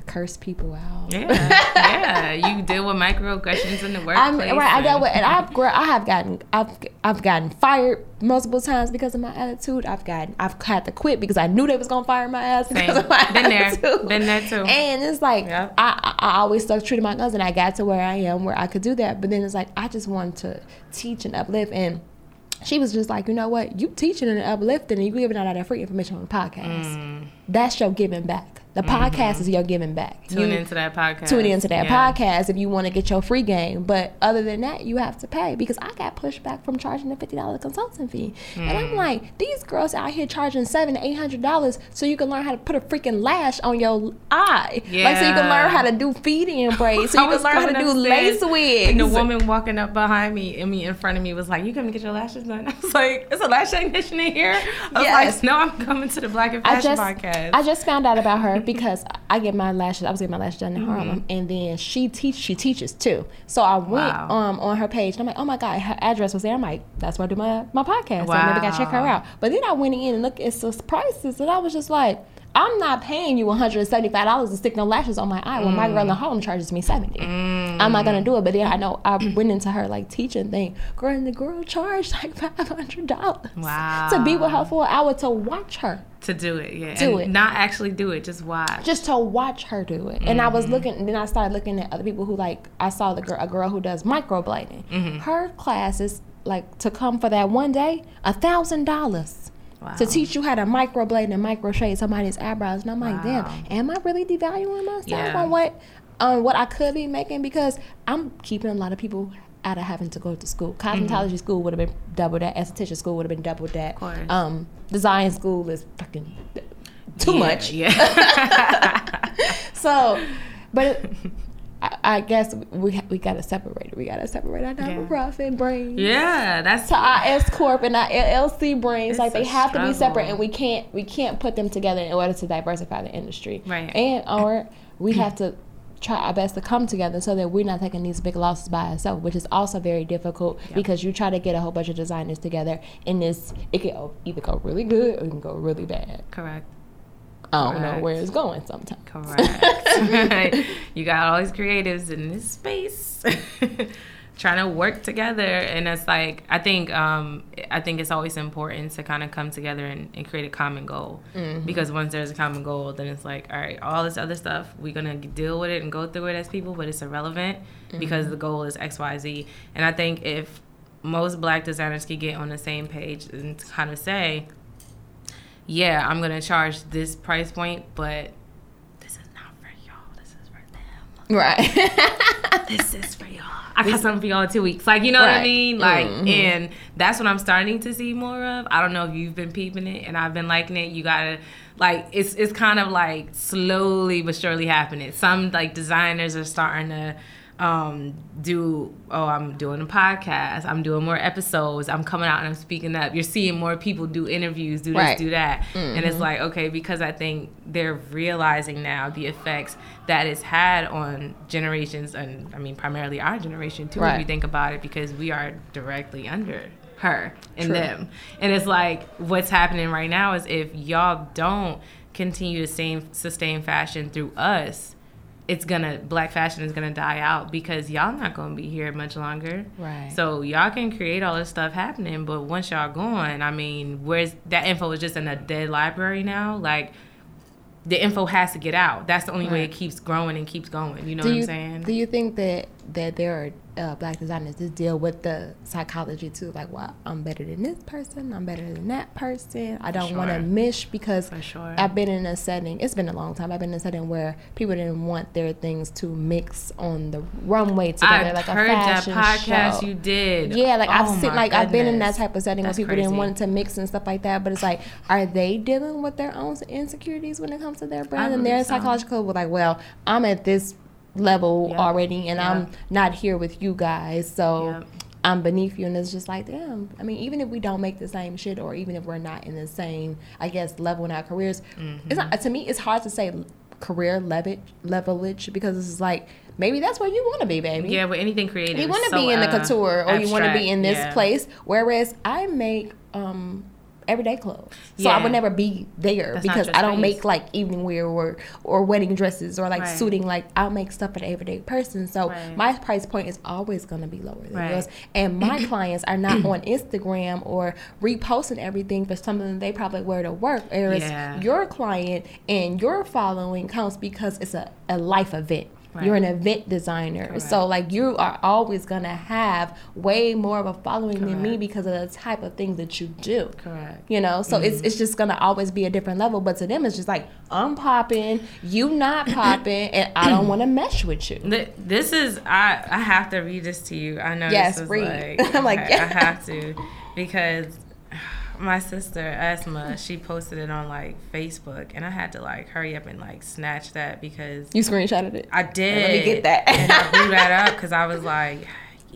[0.08, 1.12] curse people out.
[1.12, 1.28] Yeah.
[1.76, 2.32] yeah.
[2.34, 4.18] You deal with microaggressions in the workplace.
[4.18, 6.70] I'm, right, I dealt with, and I've gr- I have gotten I've
[7.03, 9.86] I've gotten fired multiple times because of my attitude.
[9.86, 12.68] I've gotten I've had to quit because I knew they was gonna fire my ass
[12.70, 12.97] because Same.
[12.97, 13.64] of my Been there.
[13.66, 14.08] attitude.
[14.08, 14.64] Been there too.
[14.66, 15.74] And it's like Yep.
[15.78, 18.43] I I always stuck true to my guns, and I got to where I am
[18.43, 19.22] where I could do that.
[19.22, 22.01] But then it's like I just wanted to teach and uplift and.
[22.66, 23.80] She was just like, you know what?
[23.80, 26.86] You teaching and uplifting, and you giving out all that free information on the podcast.
[26.97, 27.28] Mm.
[27.47, 28.64] That's your giving back.
[28.78, 30.24] The podcast is your giving back.
[30.28, 30.36] Mm-hmm.
[30.36, 31.28] Tune You- into that podcast.
[31.30, 32.14] tune into that Yeah.
[32.14, 33.82] podcast if you want to get your free game.
[33.82, 37.16] But other than that, you have to pay because I got pushback from charging a
[37.16, 38.96] fifty dollar consulting fee, and I'm Mm.
[38.96, 42.52] like, these girls out here charging seven, eight hundred dollars so you can learn how
[42.52, 45.92] to put a freaking lash on your eye, like so you can learn how to
[45.92, 48.90] do feeding braids, so you can learn how to do lace wigs.
[48.92, 51.66] And the woman walking up behind me, I mean, in front of me, was like,
[51.66, 54.34] "You come to get your lashes done?" I was like, "It's a lash technician in
[54.34, 54.54] here."
[54.94, 55.36] I was Yes.
[55.36, 58.06] like, "No, I'm coming to the Black and I Fashion just podcast." I just found
[58.06, 60.03] out about her because I get my lashes.
[60.03, 60.91] I was getting my lashes done in Mm-hmm.
[60.91, 62.36] Harlem, and then she teach.
[62.36, 63.26] She teaches too.
[63.47, 64.28] So I went Wow.
[64.30, 66.53] um on her page, and I'm like, oh my god, her address was there.
[66.53, 68.28] I'm like, that's where I do my my podcast.
[68.28, 69.26] So maybe I gotta check her out.
[69.39, 72.20] But then I went in and looked at some prices, and I was just like.
[72.60, 76.01] I'm not paying you $175 to stick no lashes on my eye when my girl
[76.01, 78.43] in Harlem charges me 70 I'm not gonna do it.
[78.43, 80.76] But then I know I went into her like teaching thing.
[80.95, 84.10] Girl, and the girl charged like $500 Wow.
[84.12, 87.18] to be with her for an hour to watch her to do it, yeah, Do
[87.20, 87.32] and it.
[87.32, 88.84] not actually do it, just watch.
[88.84, 90.22] just to watch her do it.
[90.26, 90.55] And I Mm-hmm.
[90.55, 92.68] was looking, and then I started looking at other people who like.
[92.80, 94.84] I saw the girl, a girl who does microblading.
[94.86, 95.18] Mm-hmm.
[95.20, 99.47] Her class is like to come for that one day, a thousand dollars
[99.82, 99.96] wow.
[99.96, 102.82] to teach you how to microblade and micro shade somebody's eyebrows.
[102.84, 103.44] And I'm like, Wow.
[103.44, 105.42] damn, am I really devaluing myself Yeah.
[105.42, 105.80] on what
[106.20, 107.42] on what I could be making?
[107.42, 109.32] Because I'm keeping a lot of people
[109.64, 110.76] out of having to go to school.
[110.80, 112.56] Cosmetology school would have been double that.
[112.56, 113.98] Esthetician school would have been double that.
[114.00, 114.32] Mm-hmm.
[114.32, 116.26] Um, design school is fucking
[117.20, 117.72] too Yeah, much.
[117.72, 119.12] Yeah.
[119.74, 120.20] So,
[120.74, 121.06] but
[121.82, 123.98] I, I guess we we gotta separate it.
[123.98, 124.96] We gotta separate our Yeah.
[124.98, 129.12] nonprofit brains yeah, that's to our S corp and our LLC brains.
[129.12, 132.02] It's like they have to be separate, and we can't we can't put them together
[132.02, 133.62] in order to diversify the industry.
[133.66, 133.96] Right.
[133.96, 134.68] And or
[135.00, 135.56] we have to
[136.00, 138.92] try our best to come together so that we're not taking these big losses by
[138.92, 141.96] ourselves, which is also very difficult because you try to get a whole bunch of
[141.96, 145.86] designers together and this it can either go really good or it can go really
[145.86, 146.24] bad.
[146.32, 146.66] Correct.
[147.54, 149.02] I don't know where it's going sometimes.
[149.06, 150.68] Correct.
[150.93, 153.24] you got all these creatives in this space
[154.38, 158.91] trying to work together and it's like I think um I think it's always important
[158.93, 161.22] to kind of come together and, and create a common goal.
[161.66, 164.74] Because once there's a common goal, then it's like, all right, all this other stuff,
[164.78, 167.58] we're gonna deal with it and go through it as people, but it's irrelevant
[168.00, 169.48] because the goal is XYZ.
[169.74, 170.62] And I think if
[171.02, 174.48] most black designers could get on the same page and kind of say,
[175.68, 178.32] yeah, I'm gonna charge this price point, but
[178.99, 179.95] this is not for y'all.
[180.18, 181.38] This is for them.
[181.38, 182.13] Right.
[182.68, 183.43] This is for y'all.
[183.78, 184.86] I got something for y'all in two weeks.
[184.86, 185.80] Like you know what I mean?
[185.80, 186.28] Like, Mhm.
[186.30, 188.68] and that's what I'm starting to see more of.
[188.70, 190.91] I don't know if you've been peeping it, and I've been liking it.
[190.91, 191.38] You gotta
[191.78, 195.13] like it's it's kind of like slowly but surely happening.
[195.13, 197.15] Some like designers are starting to
[197.60, 202.47] um do oh i'm doing a podcast i'm doing more episodes i'm coming out and
[202.47, 205.18] i'm speaking up you're seeing more people do interviews do this Right.
[205.18, 210.28] do that and it's like okay because i think they're realizing now the effects that
[210.28, 214.20] it's had on generations and i mean primarily our generation too if Right.
[214.20, 216.62] you think about it because we are directly under
[216.97, 217.74] her and True.
[217.74, 221.82] them and it's like what's happening right now is if y'all don't
[222.14, 224.95] continue to sustain, sustain fashion through us
[225.48, 229.16] it's gonna black fashion is gonna die out because y'all not gonna be here much
[229.16, 230.12] longer Right.
[230.14, 234.36] so y'all can create all this stuff happening, but once y'all gone, I mean, where's
[234.48, 236.58] that info is just in a dead library now?
[236.58, 236.91] Like
[237.86, 239.08] the info has to get out.
[239.08, 241.08] That's the only way it keeps growing and keeps going.
[241.08, 241.82] You know do what you I'm saying?
[241.84, 246.30] do you think that that there are uh, black designers that deal with the psychology
[246.30, 246.52] too?
[246.52, 248.34] Like, well, I'm better than this person.
[248.34, 249.78] I'm better than that person.
[249.82, 250.42] I don't want to sure.
[250.44, 251.76] mish because sure.
[251.78, 252.80] I've been in a setting.
[252.80, 253.52] It's been a long time.
[253.52, 257.24] I've been in a setting where people didn't want their things to mix on the
[257.44, 259.88] runway together, I like heard a that fashion podcast show.
[259.88, 260.56] you did.
[260.56, 262.86] Yeah, like Oh I've seen, like I've been in that type of setting That's where
[262.86, 263.08] people crazy.
[263.08, 264.44] didn't want to mix and stuff like that.
[264.44, 268.06] But it's like, are they dealing with their own insecurities when it comes to their
[268.06, 268.70] brand and their so.
[268.70, 269.24] psychological?
[269.24, 270.74] Like, well, I'm at this
[271.20, 271.80] level Yep.
[271.80, 274.70] already, and I'm not here with you guys, so.
[274.72, 274.88] Yep.
[275.24, 276.89] I'm beneath you, and it's just like, damn.
[276.97, 279.43] I mean, even if we don't make the same shit, or even if we're not
[279.45, 282.07] in the same, I guess, level in our careers, Mm-hmm.
[282.09, 282.39] it's not.
[282.41, 283.34] To me, it's hard to say
[283.82, 287.89] career level levelage because it's like maybe that's where you want to be, baby.
[287.89, 288.78] Yeah, but anything creative.
[288.80, 290.82] You want to so, be in the uh, couture or you want to be in
[290.82, 291.11] this Yeah.
[291.11, 291.47] place.
[291.65, 293.65] Whereas I make um,
[294.08, 294.72] everyday clothes.
[294.97, 298.38] So I would never be there That's because I don't make like evening wear or,
[298.64, 299.97] or wedding dresses or like Right.
[299.97, 300.24] suiting.
[300.26, 302.08] Like I'll make stuff for the everyday person.
[302.08, 302.55] So Right.
[302.58, 304.70] my price point is always going to be lower than Right.
[304.72, 304.88] yours.
[305.16, 310.24] And my clients are not on Instagram or reposting everything for something they probably wear
[310.24, 310.64] to work.
[310.70, 311.41] Whereas Yeah.
[311.41, 315.68] your client and your following counts because it's a, a life event.
[315.98, 316.06] Right.
[316.06, 317.39] You're an event designer.
[317.39, 321.88] So like you are always gonna have way more of a following than me because
[321.88, 323.50] of the type of things that you do.
[323.58, 324.04] Correct.
[324.08, 324.86] You know, so it's mm-hmm.
[324.86, 326.39] it's just gonna always be a different level.
[326.39, 330.62] But to them, it's just like I'm popping, you not popping, and I don't want
[330.62, 331.39] to mesh with you.
[331.78, 332.86] This is I.
[332.89, 334.20] I have to read this to you.
[334.20, 335.39] I know Yes, this is read.
[335.39, 336.04] like I'm like, I, yeah.
[336.16, 336.76] I have to
[337.16, 337.76] because
[338.60, 342.95] my sister Esma she posted it on like Facebook and I had to like hurry
[342.95, 345.49] up and like snatch that because You screenshotted it.
[345.51, 346.01] I did.
[346.01, 346.68] Let me get that.
[346.68, 348.68] and I blew that up because I was like,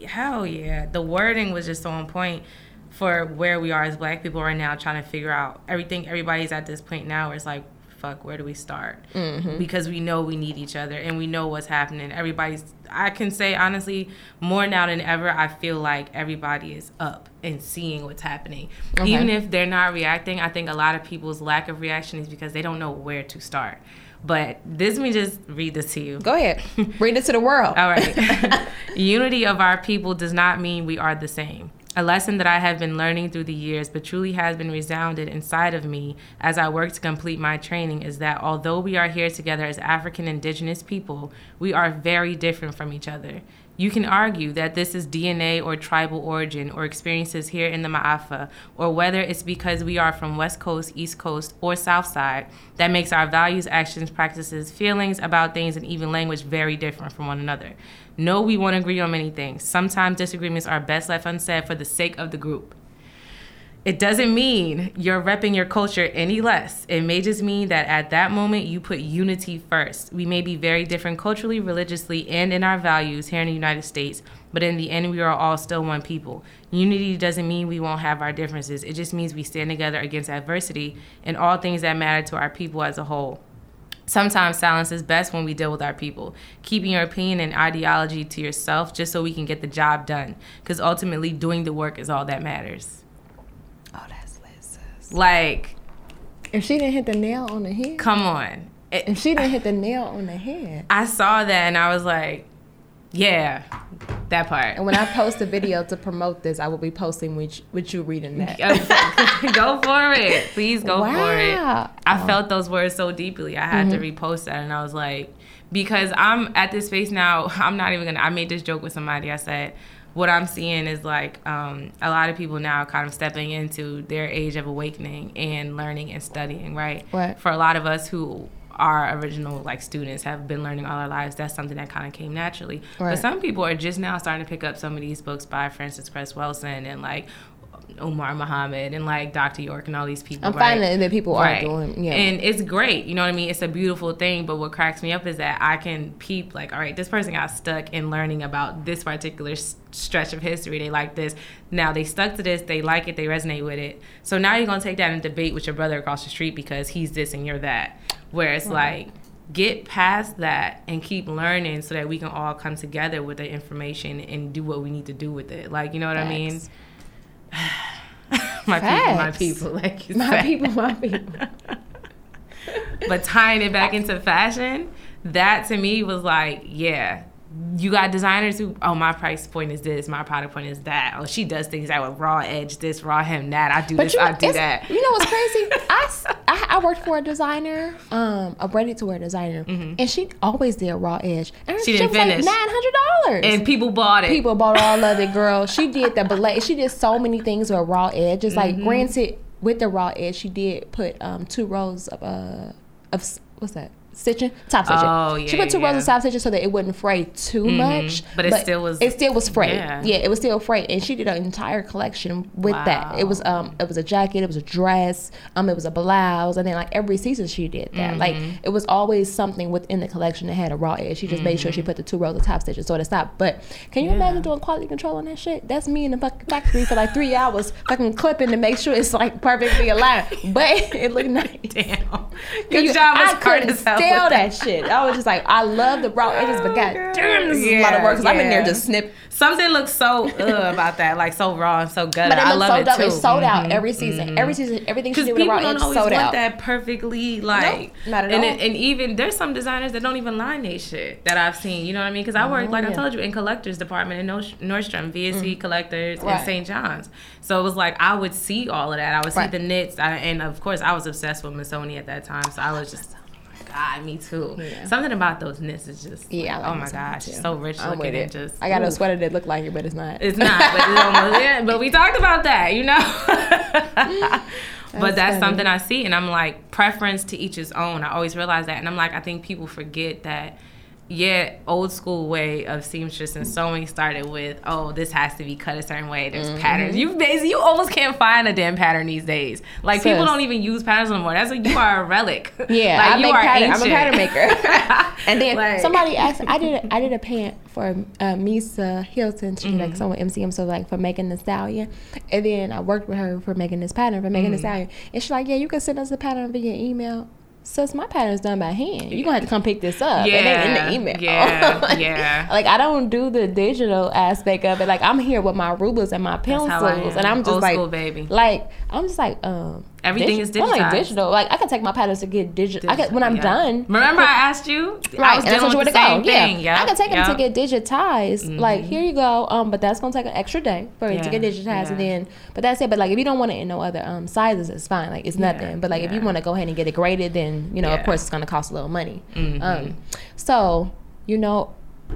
[0.06, 0.86] hell yeah.
[0.86, 2.44] The wording was just so on point
[2.90, 6.08] for where we are as black people right now, trying to figure out everything.
[6.08, 7.64] Everybody's at this point now where it's like,
[7.98, 8.98] fuck, where do we start?
[9.14, 9.58] Mm-hmm.
[9.58, 12.12] Because we know we need each other and we know what's happening.
[12.12, 17.30] Everybody's, I can say honestly, more now than ever, I feel like everybody is up
[17.44, 18.70] and seeing what's happening.
[19.00, 19.14] Okay.
[19.14, 22.28] Even if they're not reacting, I think a lot of people's lack of reaction is
[22.28, 23.80] because they don't know where to start.
[24.24, 26.20] But this, let me just read this to you.
[26.20, 26.62] Go ahead,
[27.00, 27.76] read it to the world.
[27.78, 28.68] All right.
[28.96, 31.72] Unity of our people does not mean we are the same.
[31.94, 35.28] A lesson that I have been learning through the years, but truly has been resounded
[35.28, 39.10] inside of me as I work to complete my training, is that although we are
[39.10, 43.42] here together as African indigenous people, we are very different from each other.
[43.76, 47.90] You can argue that this is DNA or tribal origin or experiences here in the
[47.90, 52.48] Ma'afa, or whether it's because we are from West Coast, East Coast, or South Side
[52.78, 57.28] that makes our values, actions, practices, feelings about things, and even language very different from
[57.28, 57.74] one another.
[58.22, 59.64] No, we won't agree on many things.
[59.64, 62.76] Sometimes disagreements are best left unsaid for the sake of the group.
[63.84, 66.86] It doesn't mean you're repping your culture any less.
[66.88, 70.14] It may just mean that at that moment you put unity first.
[70.14, 73.86] We may be very different culturally, religiously, and in our values here in the United
[73.86, 74.22] States,
[74.54, 76.44] but in the end, we are all still one people.
[76.70, 78.84] Unity doesn't mean we won't have our differences.
[78.84, 82.52] It just means we stand together against adversity and all things that matter to our
[82.52, 83.42] people as a whole.
[84.06, 86.36] Sometimes silence is best when we deal with our people.
[86.64, 90.36] Keeping your opinion and ideology to yourself just so we can get the job done.
[90.62, 93.04] Because ultimately, doing the work is all that matters.
[93.94, 95.14] Oh, that's Liz.
[95.14, 95.76] Like,
[96.52, 98.70] If she didn't hit the nail on the head, come on.
[98.92, 101.94] It- if she didn't hit the nail on the head, I saw that and I
[101.94, 102.46] was like,
[103.12, 103.64] yeah,
[104.30, 104.78] that part.
[104.78, 107.94] and when I post a video to promote this, I will be posting with with
[107.94, 108.58] you reading that.
[109.54, 110.48] go for it.
[110.52, 111.56] Please go for it.
[111.56, 111.90] Wow.
[112.06, 113.58] I felt those words so deeply.
[113.58, 115.34] I had to repost that and I was like,
[115.72, 118.94] because I'm at this space now, I'm not even gonna I made this joke with
[118.94, 119.32] somebody.
[119.32, 119.74] I said,
[120.14, 124.02] what I'm seeing is like um, a lot of people now kind of stepping into
[124.04, 127.06] their age of awakening and learning and studying, right?
[127.12, 127.40] Right.
[127.40, 131.08] For a lot of us who are original like students have been learning all our
[131.08, 133.12] lives that's something that kind of came naturally Right.
[133.12, 135.70] but some people are just now starting to pick up some of these books by
[135.70, 137.28] Frances Cress Welsing and like
[138.00, 139.62] Omar Muhammad and like Dr.
[139.64, 140.48] York and all these people.
[140.48, 140.80] I'm right?
[140.80, 142.14] finding that people are doing, yeah.
[142.14, 143.06] And it's great.
[143.06, 143.50] You know what I mean?
[143.50, 144.46] It's a beautiful thing.
[144.46, 147.34] But what cracks me up is that I can peep, like, all right, this person
[147.34, 150.80] got stuck in learning about this particular s- stretch of history.
[150.80, 151.36] They like this.
[151.70, 152.62] Now they stuck to this.
[152.62, 153.18] They like it.
[153.18, 154.02] They resonate with it.
[154.24, 156.56] So now you're going to take that and debate with your brother across the street
[156.56, 158.00] because he's this and you're that.
[158.32, 159.10] Where it's like,
[159.52, 163.50] get past that and keep learning so that we can all come together with the
[163.50, 165.72] information and do what we need to do with it.
[165.72, 166.62] Like, you know what I mean?
[167.52, 167.88] Facts.
[168.68, 169.72] my people, my people.
[169.72, 170.44] Like you My said.
[170.44, 171.48] people, my people.
[173.08, 174.92] but tying it back into fashion,
[175.26, 177.24] that to me was like, yeah.
[177.78, 181.16] You got designers who, oh, my price point is this, my product point is that.
[181.18, 183.72] Oh, she does things that with raw edge, this, raw hem, that.
[183.72, 184.90] I do this, you, I do that.
[184.90, 185.70] You know what's crazy?
[185.90, 190.78] I I worked for a designer, um, a ready to wear designer, and she always
[190.78, 191.52] did raw edge.
[191.68, 191.86] And Mm-hmm.
[191.86, 192.46] She didn't was like finish.
[192.46, 192.94] nine hundred
[193.34, 193.54] dollars.
[193.56, 194.30] And people bought it.
[194.30, 195.66] people bought all of it, girl.
[195.76, 196.60] She did the ballet.
[196.62, 198.44] She did so many things with raw edge.
[198.46, 198.78] It's Mm-hmm.
[198.78, 202.72] like granted with the raw edge, she did put um two rows of uh
[203.12, 203.24] of
[203.60, 205.04] what's that stitching top stitching.
[205.06, 206.00] Oh, yeah, she put two rows yeah.
[206.00, 208.24] of top stitching so that it wouldn't fray too much.
[208.36, 209.76] But it still was- it still was frayed.
[209.76, 210.02] Yeah.
[210.04, 210.16] Yeah.
[210.18, 213.18] it was still frayed, and she did an entire collection with that.
[213.20, 215.92] It was um it was a jacket, it was a dress, um it was a
[215.92, 218.18] blouse, and then like every season she did that.
[218.18, 218.58] Like Mm-hmm.
[218.64, 221.18] it was always something within the collection that had a raw edge.
[221.18, 223.38] She just made sure she put the two rows of top stitches so it stopped.
[223.38, 224.20] But can you Mm-hmm.
[224.20, 224.26] Yeah.
[224.28, 225.68] imagine doing quality control on that shit?
[225.68, 228.94] That's me in the fucking factory for like three hours, fucking clipping to make sure
[228.94, 230.28] it's like perfectly aligned.
[230.54, 231.58] But it looked nice.
[231.70, 232.26] Damn.
[232.70, 233.18] Good You- job.
[233.18, 234.86] I was hard as hell steal that shit.
[234.86, 237.82] I was just like, I love the raw edges, but god damn, this is a
[237.82, 239.14] lot of work because I'm in there just snip.
[239.30, 242.30] Something looks so uh, about that, like so raw and so good.
[242.30, 242.98] But it I love so it dope.
[242.98, 243.04] too.
[243.04, 243.72] It's sold out Mhm.
[243.72, 244.38] every season.
[244.38, 246.58] Every season, everything she did with the people raw don't edge always sold want that
[246.60, 247.94] perfectly like.
[248.08, 248.50] not at and all.
[248.52, 251.86] It, and even there's some designers that don't even line they shit that I've seen.
[251.86, 252.24] You know what I mean?
[252.24, 254.28] Because I worked like I Oh, told you in collectors department in
[254.68, 256.24] Nordstrom, VSC collectors, Mm.
[256.26, 256.36] Right.
[256.38, 256.68] and St.
[256.68, 257.10] John's.
[257.42, 259.14] So it was like I would see all of that.
[259.16, 259.52] I would see Right.
[259.52, 262.44] the knits, I, and of course I was obsessed with Missoni at that time.
[262.52, 263.16] So I was just.
[263.74, 264.56] God, me too.
[264.58, 264.86] Yeah.
[264.86, 267.32] Something about those knits is just Yeah, I like oh my gosh, too.
[267.34, 268.50] so rich I'm looking with and it.
[268.50, 268.86] just I got ooh.
[268.86, 270.22] a sweater that looked like it, but it's not.
[270.22, 271.62] It's not, but it's almost yeah.
[271.64, 272.98] But we talked about that, you know.
[273.26, 274.42] but
[274.92, 275.40] That's that's funny.
[275.40, 278.04] something I see, and I'm like, preference to each his own.
[278.04, 280.60] I always realize that, and I'm like, I think people forget that.
[281.14, 285.56] Yeah, old school way of seamstress and sewing started with, oh, this has to be
[285.56, 286.30] cut a certain way.
[286.30, 286.60] There's Mm-hmm.
[286.62, 286.96] patterns.
[286.96, 289.62] You basically you almost can't find a damn pattern these days.
[289.84, 291.34] Like people don't even use patterns anymore.
[291.34, 292.54] That's like you are a relic.
[292.70, 293.72] Yeah, like I you make are pattern.
[293.72, 295.16] I'm a pattern maker.
[295.28, 297.88] and then Like- somebody asked, I did a, I did a pant for
[298.20, 299.56] uh, Misa Hylton.
[299.58, 299.78] She Mm-hmm.
[299.80, 301.90] like someone MCM, so like for Megan Thee Stallion.
[302.32, 304.62] And then I worked with her for making this pattern for making the Mm-hmm.
[304.62, 304.90] stallion.
[305.14, 307.28] And she's like, yeah, you can send us the pattern via email.
[307.64, 309.12] Sis, my pattern's done by hand.
[309.12, 310.26] You're gonna have to come pick this up.
[310.26, 311.18] Ain't in the email.
[311.22, 312.48] Yeah, yeah.
[312.50, 314.88] like I don't do the digital aspect of it.
[314.88, 317.18] Like I'm here with my rulers and my pencils, how I am.
[317.18, 318.26] and I'm just Old like, school, baby.
[318.30, 321.30] like I'm just like, um, Everything is I'm like digital.
[321.30, 322.90] Like I can take my patterns to get digital.
[322.90, 323.42] I can when I'm Yeah.
[323.44, 323.86] done.
[323.88, 325.00] Remember, I asked you.
[325.20, 326.24] I was dealing with you the to same go.
[326.26, 326.60] thing.
[326.60, 328.60] Yeah, Yep, I can take them to get digitized.
[328.60, 329.48] Like here you go.
[329.50, 332.28] Um, but that's gonna take an extra day for it to get digitized, and then.
[332.54, 332.90] But that's it.
[332.90, 335.10] But like if you don't want it in no other um sizes, it's fine.
[335.12, 335.80] Like it's nothing.
[335.80, 337.94] But like if you want to go ahead and get it graded, then you know
[337.94, 339.22] of course it's gonna cost a little money.
[339.36, 339.62] Mhm.
[339.62, 339.98] Um,
[340.36, 340.92] so
[341.28, 341.70] you know,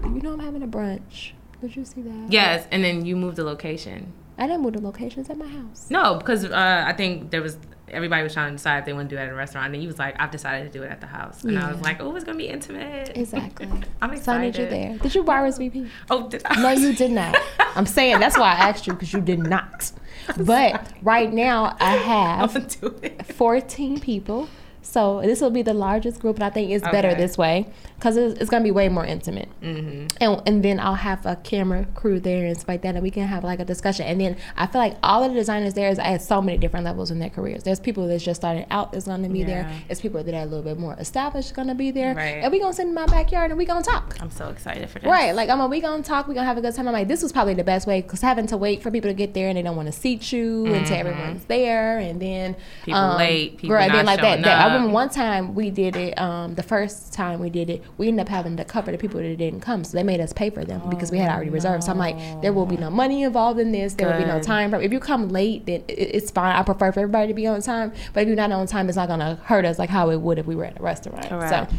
[0.03, 1.31] you know I'm having a brunch.
[1.61, 2.31] Did you see that?
[2.31, 4.11] Yes, and then you moved the location.
[4.37, 5.87] I didn't move the locations at my house.
[5.89, 7.57] No, because uh, I think there was
[7.89, 9.75] everybody was trying to decide if they want to do it at a restaurant, and
[9.81, 12.01] he was like, "I've decided to do it at the house," and I was like,
[12.01, 13.67] "Oh, it's gonna be intimate." Exactly.
[14.01, 14.41] I'm So I excited.
[14.41, 14.97] need you there.
[14.97, 15.87] Did you buy RSVP?
[16.09, 16.61] Oh, did I?
[16.61, 17.35] No, you did not.
[17.75, 19.91] I'm saying that's why I asked you because you did not.
[20.37, 23.25] But right now I have gonna do it.
[23.33, 24.47] 14 people.
[24.81, 27.67] So this will be the largest group, and I think it's better this way
[28.05, 29.49] because it's, it's gonna be way more intimate.
[29.61, 30.17] Mm-hmm.
[30.21, 33.09] And, and then I'll have a camera crew there and stuff like that, and we
[33.09, 34.05] can have like a discussion.
[34.05, 36.85] And then I feel like all of the designers there is at so many different
[36.85, 37.63] levels in their careers.
[37.63, 39.61] There's people that's just starting out that's gonna be there.
[39.61, 39.79] Yeah.
[39.89, 42.13] It's people that are a little bit more established gonna be there.
[42.13, 42.43] Right.
[42.43, 44.15] And we gonna sit in my backyard and we gonna talk.
[44.21, 45.09] I'm so excited for this.
[45.09, 46.87] Right, like I'm like, we gonna talk, we gonna have a good time.
[46.87, 49.15] I'm like, this was probably the best way because having to wait for people to
[49.15, 52.85] get there and they don't want to seat you until everyone's there, and then Mm-hmm.
[52.85, 54.43] People um, late, people girl, and then not like that.
[54.43, 56.19] that- I remember one time we did it.
[56.19, 59.21] Um, the first time we did it, we ended up having to cover the people
[59.21, 61.53] that didn't come, so they made us pay for them because we had already oh,
[61.53, 61.83] reserved.
[61.83, 63.93] So I'm like, there will be no money involved in this.
[63.93, 64.73] There will be no time.
[64.73, 66.55] If you come late, then it's fine.
[66.55, 68.95] I prefer for everybody to be on time, but if you're not on time, it's
[68.95, 71.27] not gonna hurt us like how it would if we were at a restaurant.
[71.27, 71.71] Correct.
[71.71, 71.77] So.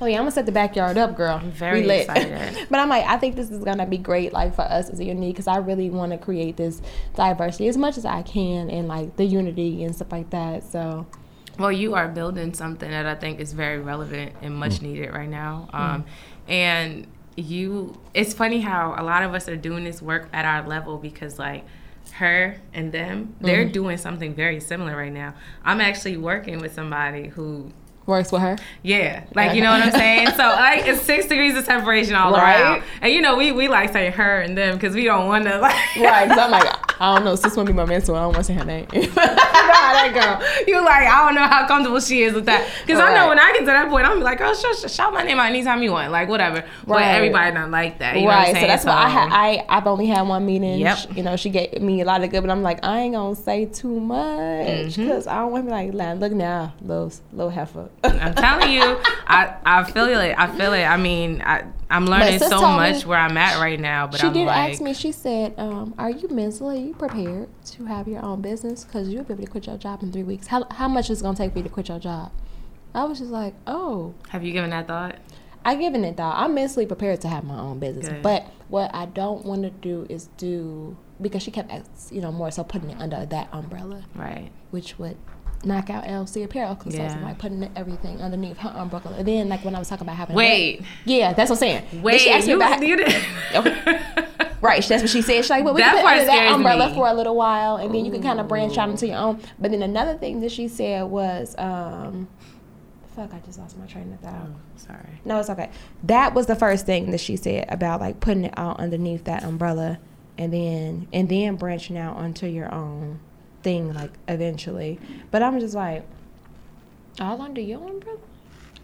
[0.00, 1.38] Oh yeah, I'm gonna set the backyard up, girl.
[1.40, 2.66] I'm very excited.
[2.70, 5.04] but I'm like, I think this is gonna be great, like for us as a
[5.04, 6.82] unique, because I really want to create this
[7.14, 10.64] diversity as much as I can, and like the unity and stuff like that.
[10.64, 11.06] So
[11.62, 14.82] Well, you are building something that I think is very relevant and much mm.
[14.82, 15.68] needed right now.
[15.72, 15.78] Mm.
[15.78, 16.04] Um,
[16.48, 17.06] And
[17.36, 20.98] you, it's funny how a lot of us are doing this work at our level
[20.98, 21.64] because, like,
[22.14, 23.72] her and them, they're mm.
[23.72, 25.34] doing something very similar right now.
[25.64, 27.70] I'm actually working with somebody who
[28.06, 28.56] works with her.
[28.82, 30.28] Yeah, like you know what I'm saying.
[30.30, 32.60] So like it's six degrees of separation all Right.
[32.60, 35.44] around, and you know we we like saying her and them because we don't want
[35.44, 35.74] to like.
[35.96, 38.16] Right, because I'm like, I don't know, sis want to be my mentor.
[38.16, 38.86] I don't want to say her name.
[40.06, 40.64] you know how that go.
[40.72, 43.38] You like I don't know how comfortable she is with that because I know when
[43.38, 45.82] I get to that point I'm like oh sure, sure, shout my name out anytime
[45.82, 46.64] you want like whatever.
[46.86, 47.14] But Right.
[47.14, 48.14] everybody not like that.
[48.16, 48.68] You know what right, I'm so saying?
[48.68, 50.78] that's why I, ha- I I've only had one meeting.
[50.80, 50.96] Yep.
[50.98, 53.14] Sh- You know, she gave me a lot of good, but I'm like, I ain't
[53.14, 55.02] gonna say too much Mm-hmm.
[55.02, 57.88] because I don't want to be like, "Nah, look now, little little heifer.
[58.04, 58.82] I'm telling you,
[59.26, 60.34] I I feel it.
[60.38, 60.84] I feel it.
[60.84, 64.06] I mean, I I'm learning so much me- where I'm at right now.
[64.06, 64.94] But she I'm did like, ask me.
[64.94, 68.84] She said, um, "Are you mentally prepared to have your own business?
[68.84, 70.46] Because you'll be able to quit your job in three weeks.
[70.46, 72.30] How how much is it gonna take for you to quit your job?"
[72.94, 75.16] I was just like, "Oh, have you given that thought?
[75.64, 76.36] I given it thought.
[76.38, 78.22] I'm mentally prepared to have my own business, Good.
[78.22, 81.72] but what I don't want to do is do because she kept,
[82.10, 84.50] you know, more so putting it under that umbrella, Right.
[84.72, 85.16] which would
[85.64, 87.24] knock out LC Apparel Consulting, Yeah.
[87.24, 89.14] like putting everything underneath her umbrella.
[89.18, 90.82] And then, like when I was talking about having Wait.
[91.04, 92.02] yeah, that's what I'm saying.
[92.02, 92.20] Wait.
[92.20, 93.14] she asked me You, about you did.
[94.62, 95.38] Right, that's what she said.
[95.38, 96.94] She's like, well, we That can put under that umbrella me.
[96.94, 99.40] for a little while, and then you can kind of branch out into your own.
[99.58, 102.28] But then another thing that she said was, um,
[103.16, 104.46] fuck, I just lost my train of thought.
[104.46, 105.20] Oh, sorry.
[105.24, 105.68] No, it's okay.
[106.04, 109.42] That was the first thing that she said about like putting it all underneath that
[109.42, 109.98] umbrella,
[110.38, 113.18] and then and then branching out onto your own
[113.64, 115.00] thing, like eventually.
[115.32, 116.04] But I'm just like,
[117.20, 118.18] all under your umbrella.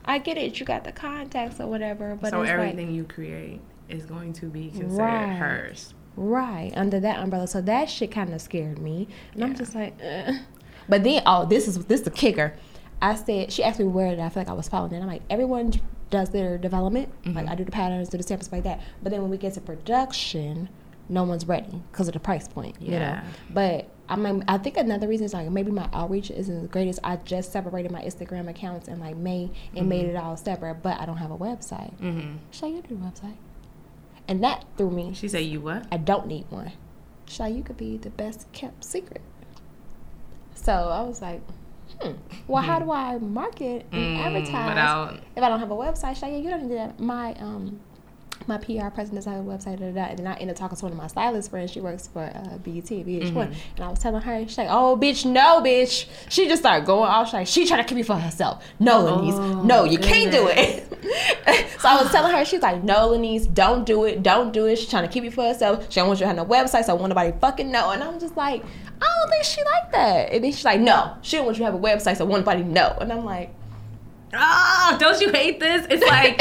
[0.04, 0.58] I get it.
[0.58, 4.32] You got the contacts or whatever, but so it's like, everything you create is going
[4.34, 5.36] to be considered Right.
[5.36, 5.94] hers.
[6.16, 7.46] Right, under that umbrella.
[7.46, 9.06] So that shit kind of scared me.
[9.34, 10.34] And I'm just like, Ugh.
[10.88, 12.54] but then, oh, this is this is the kicker.
[13.00, 15.00] I said, she asked me where did I feel like I was following it.
[15.00, 15.72] I'm like, everyone
[16.10, 17.10] does their development.
[17.22, 17.36] Mm-hmm.
[17.36, 18.80] Like, I do the patterns, do the samples like that.
[19.02, 20.68] But then when we get to production,
[21.08, 22.98] no one's ready because of the price point, you know.
[22.98, 23.24] Yeah.
[23.50, 27.00] But I mean, I think another reason is like maybe my outreach isn't the greatest.
[27.04, 29.88] I just separated my Instagram accounts in like May and mm-hmm.
[29.88, 31.94] made it all separate, but I don't have a website.
[32.00, 32.36] Mm-hmm.
[32.50, 33.36] Should you do a website?
[34.28, 35.14] And that threw me.
[35.14, 36.72] She said, "You what?" I don't need one.
[37.26, 39.22] Shy, you could be the best kept secret.
[40.54, 41.40] So I was like,
[42.00, 42.12] hmm.
[42.46, 46.16] Well, how do I market and Mm, advertise without- if I don't have a website?
[46.16, 47.00] Shy, you don't need that.
[47.00, 47.80] My um,
[48.46, 49.78] my PR person have a website.
[49.78, 50.04] Da, da, da.
[50.04, 51.70] And then I ended up talking to one of my stylist friends.
[51.70, 53.32] She works for uh, BET, VH1.
[53.32, 53.52] Mm-hmm.
[53.76, 56.06] And I was telling her, she's like, oh, bitch, no, bitch.
[56.28, 57.28] She just started going off.
[57.28, 58.64] She's like, she trying to keep me for herself.
[58.78, 59.34] No, Lenise.
[59.34, 60.88] Oh, no, you can't do it.
[61.80, 64.22] so I was telling her, she's like, no, Lenise, don't do it.
[64.22, 64.76] Don't do it.
[64.76, 65.90] She's trying to keep it for herself.
[65.90, 67.90] She don't want you to have no website, so I want nobody fucking know.
[67.90, 68.64] And I'm just like,
[69.00, 70.32] I don't think she like that.
[70.32, 72.28] And then she's like, no, she don't want you to have a website, so I
[72.28, 72.96] want nobody know.
[73.00, 73.54] And I'm like,
[74.34, 75.86] Oh, don't you hate this?
[75.88, 76.38] It's like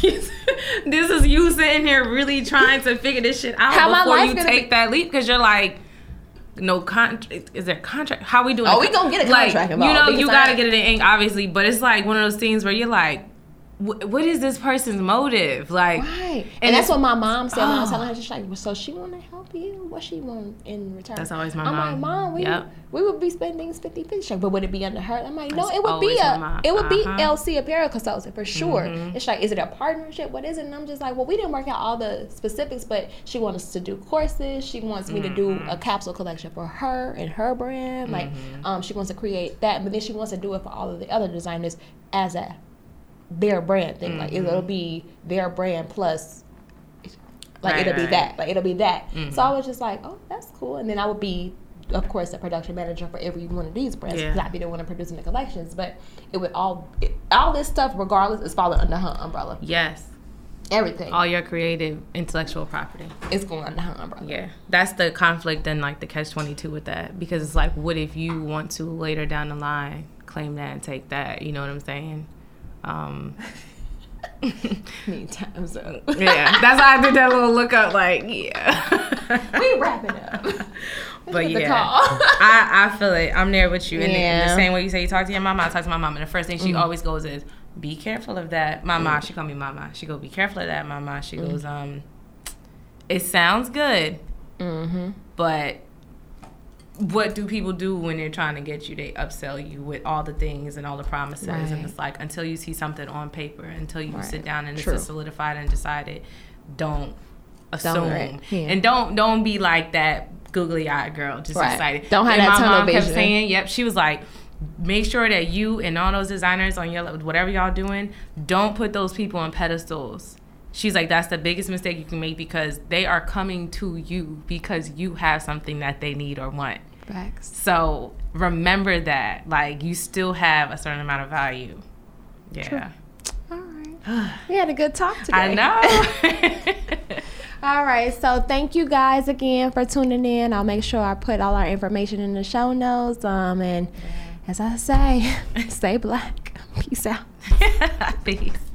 [0.86, 4.34] this is you sitting here really trying to figure this shit out How before you
[4.34, 5.78] take be- that leap because you're like.
[6.56, 7.52] No contract.
[7.54, 8.22] Is there contract?
[8.24, 8.68] How we doing?
[8.70, 11.02] Oh, we gonna get a like, contract You know, you gotta get it in ink,
[11.02, 11.46] obviously.
[11.46, 13.24] But it's like one of those things where you're like,
[13.80, 15.70] what is this person's motive?
[15.70, 16.44] Like, Right.
[16.60, 17.92] And, And that's what my mom said when I was Oh.
[17.92, 18.14] telling her.
[18.14, 19.86] She's like, well, so she want to help you?
[19.88, 21.16] What she want in return?
[21.16, 21.90] That's always my I'm mom.
[21.92, 22.66] like, mom, we, Yep.
[22.92, 25.14] we would be spending 50 50 She's but would it be under her?
[25.14, 27.10] I'm like, no, That's it would be a, it would be Uh-huh.
[27.16, 27.20] Mm-hmm.
[27.20, 28.84] LC Apparel Consultant for sure.
[29.14, 30.30] It's like, is it a partnership?
[30.30, 30.66] What is it?
[30.66, 33.64] And I'm just like, well, we didn't work out all the specifics, but she wants
[33.64, 34.64] us to do courses.
[34.64, 35.68] She wants me to do Mm-hmm.
[35.70, 38.12] a capsule collection for her and her brand.
[38.12, 38.30] Like,
[38.64, 40.90] um, she wants to create that, but then she wants to do it for all
[40.90, 41.76] of the other designers
[42.12, 42.54] as a
[43.30, 44.18] their brand thing.
[44.18, 44.46] Like Mm-hmm.
[44.46, 46.44] it'll be their brand plus
[47.62, 48.38] like Right, it'll be that.
[48.38, 49.10] Like it'll be that.
[49.12, 49.32] Mhm.
[49.34, 50.76] So I was just like, oh, that's cool.
[50.76, 51.54] And then I would be
[51.92, 54.22] of course, the production manager for every one of these brands.
[54.22, 54.40] Yeah.
[54.40, 55.96] I'd be the one producing the collections, but
[56.32, 59.58] it would all, it, all this stuff, regardless, is falling under her umbrella.
[59.60, 60.06] Yes.
[60.70, 63.06] Everything All your creative intellectual property.
[63.32, 64.24] is going under her umbrella.
[64.24, 64.48] Yeah.
[64.68, 67.18] That's the conflict and like the catch 22 with that.
[67.18, 70.80] Because it's like, what if you want to later down the line claim that and
[70.80, 71.42] take that?
[71.42, 72.28] You know what I'm saying?
[72.84, 73.34] Um,
[74.42, 76.02] Many times up.
[76.16, 76.58] yeah.
[76.60, 79.48] That's why I did that little look up, like, yeah.
[79.58, 80.66] we wrapping up.
[81.30, 81.72] But yeah.
[81.72, 83.30] I, I feel it.
[83.36, 84.00] I'm there with you.
[84.00, 84.46] And Yeah.
[84.46, 84.48] Mm.
[84.48, 86.16] the same way you say you talk to your mama, I talk to my mom.
[86.16, 87.44] And the first thing she always goes is,
[87.78, 88.84] be careful of that.
[88.84, 89.90] Mama, she call me mama.
[89.92, 91.22] She go, be careful of that, mama.
[91.22, 91.50] She Mm.
[91.50, 92.02] goes, um,
[93.08, 94.18] it sounds good,
[94.58, 95.10] mm-hmm.
[95.36, 95.76] but
[97.00, 98.94] what do people do when they're trying to get you?
[98.96, 101.48] They upsell you with all the things and all the promises.
[101.48, 101.58] Right.
[101.70, 104.24] And it's like, until you see something on paper, until you Right.
[104.24, 104.94] sit down and True.
[104.94, 106.22] it's solidified and decided,
[106.76, 107.14] don't
[107.72, 108.08] assume.
[108.08, 108.40] right.
[108.50, 108.68] Yeah.
[108.68, 111.72] And don't don't be like that googly eyed girl, just Right.
[111.72, 112.10] excited.
[112.10, 113.14] Don't have And that my tunnel mom kept vision.
[113.14, 114.22] saying, yep, she was like,
[114.78, 118.12] make sure that you and all those designers on your whatever y'all doing,
[118.46, 120.36] don't put those people on pedestals.
[120.72, 124.42] She's like, that's the biggest mistake you can make because they are coming to you
[124.46, 126.78] because you have something that they need or want.
[127.06, 127.56] Facts.
[127.56, 131.80] So remember that, like, you still have a certain amount of value.
[132.52, 132.92] Yeah.
[133.50, 134.30] All right.
[134.48, 135.36] we had a good talk today.
[135.36, 137.20] I know.
[137.62, 140.54] All right, so thank you guys again for tuning in.
[140.54, 143.22] I'll make sure I put all our information in the show notes.
[143.22, 143.86] Um, and
[144.48, 145.36] as I say,
[145.68, 146.58] stay black.
[146.80, 147.20] Peace out.
[148.24, 148.69] Peace.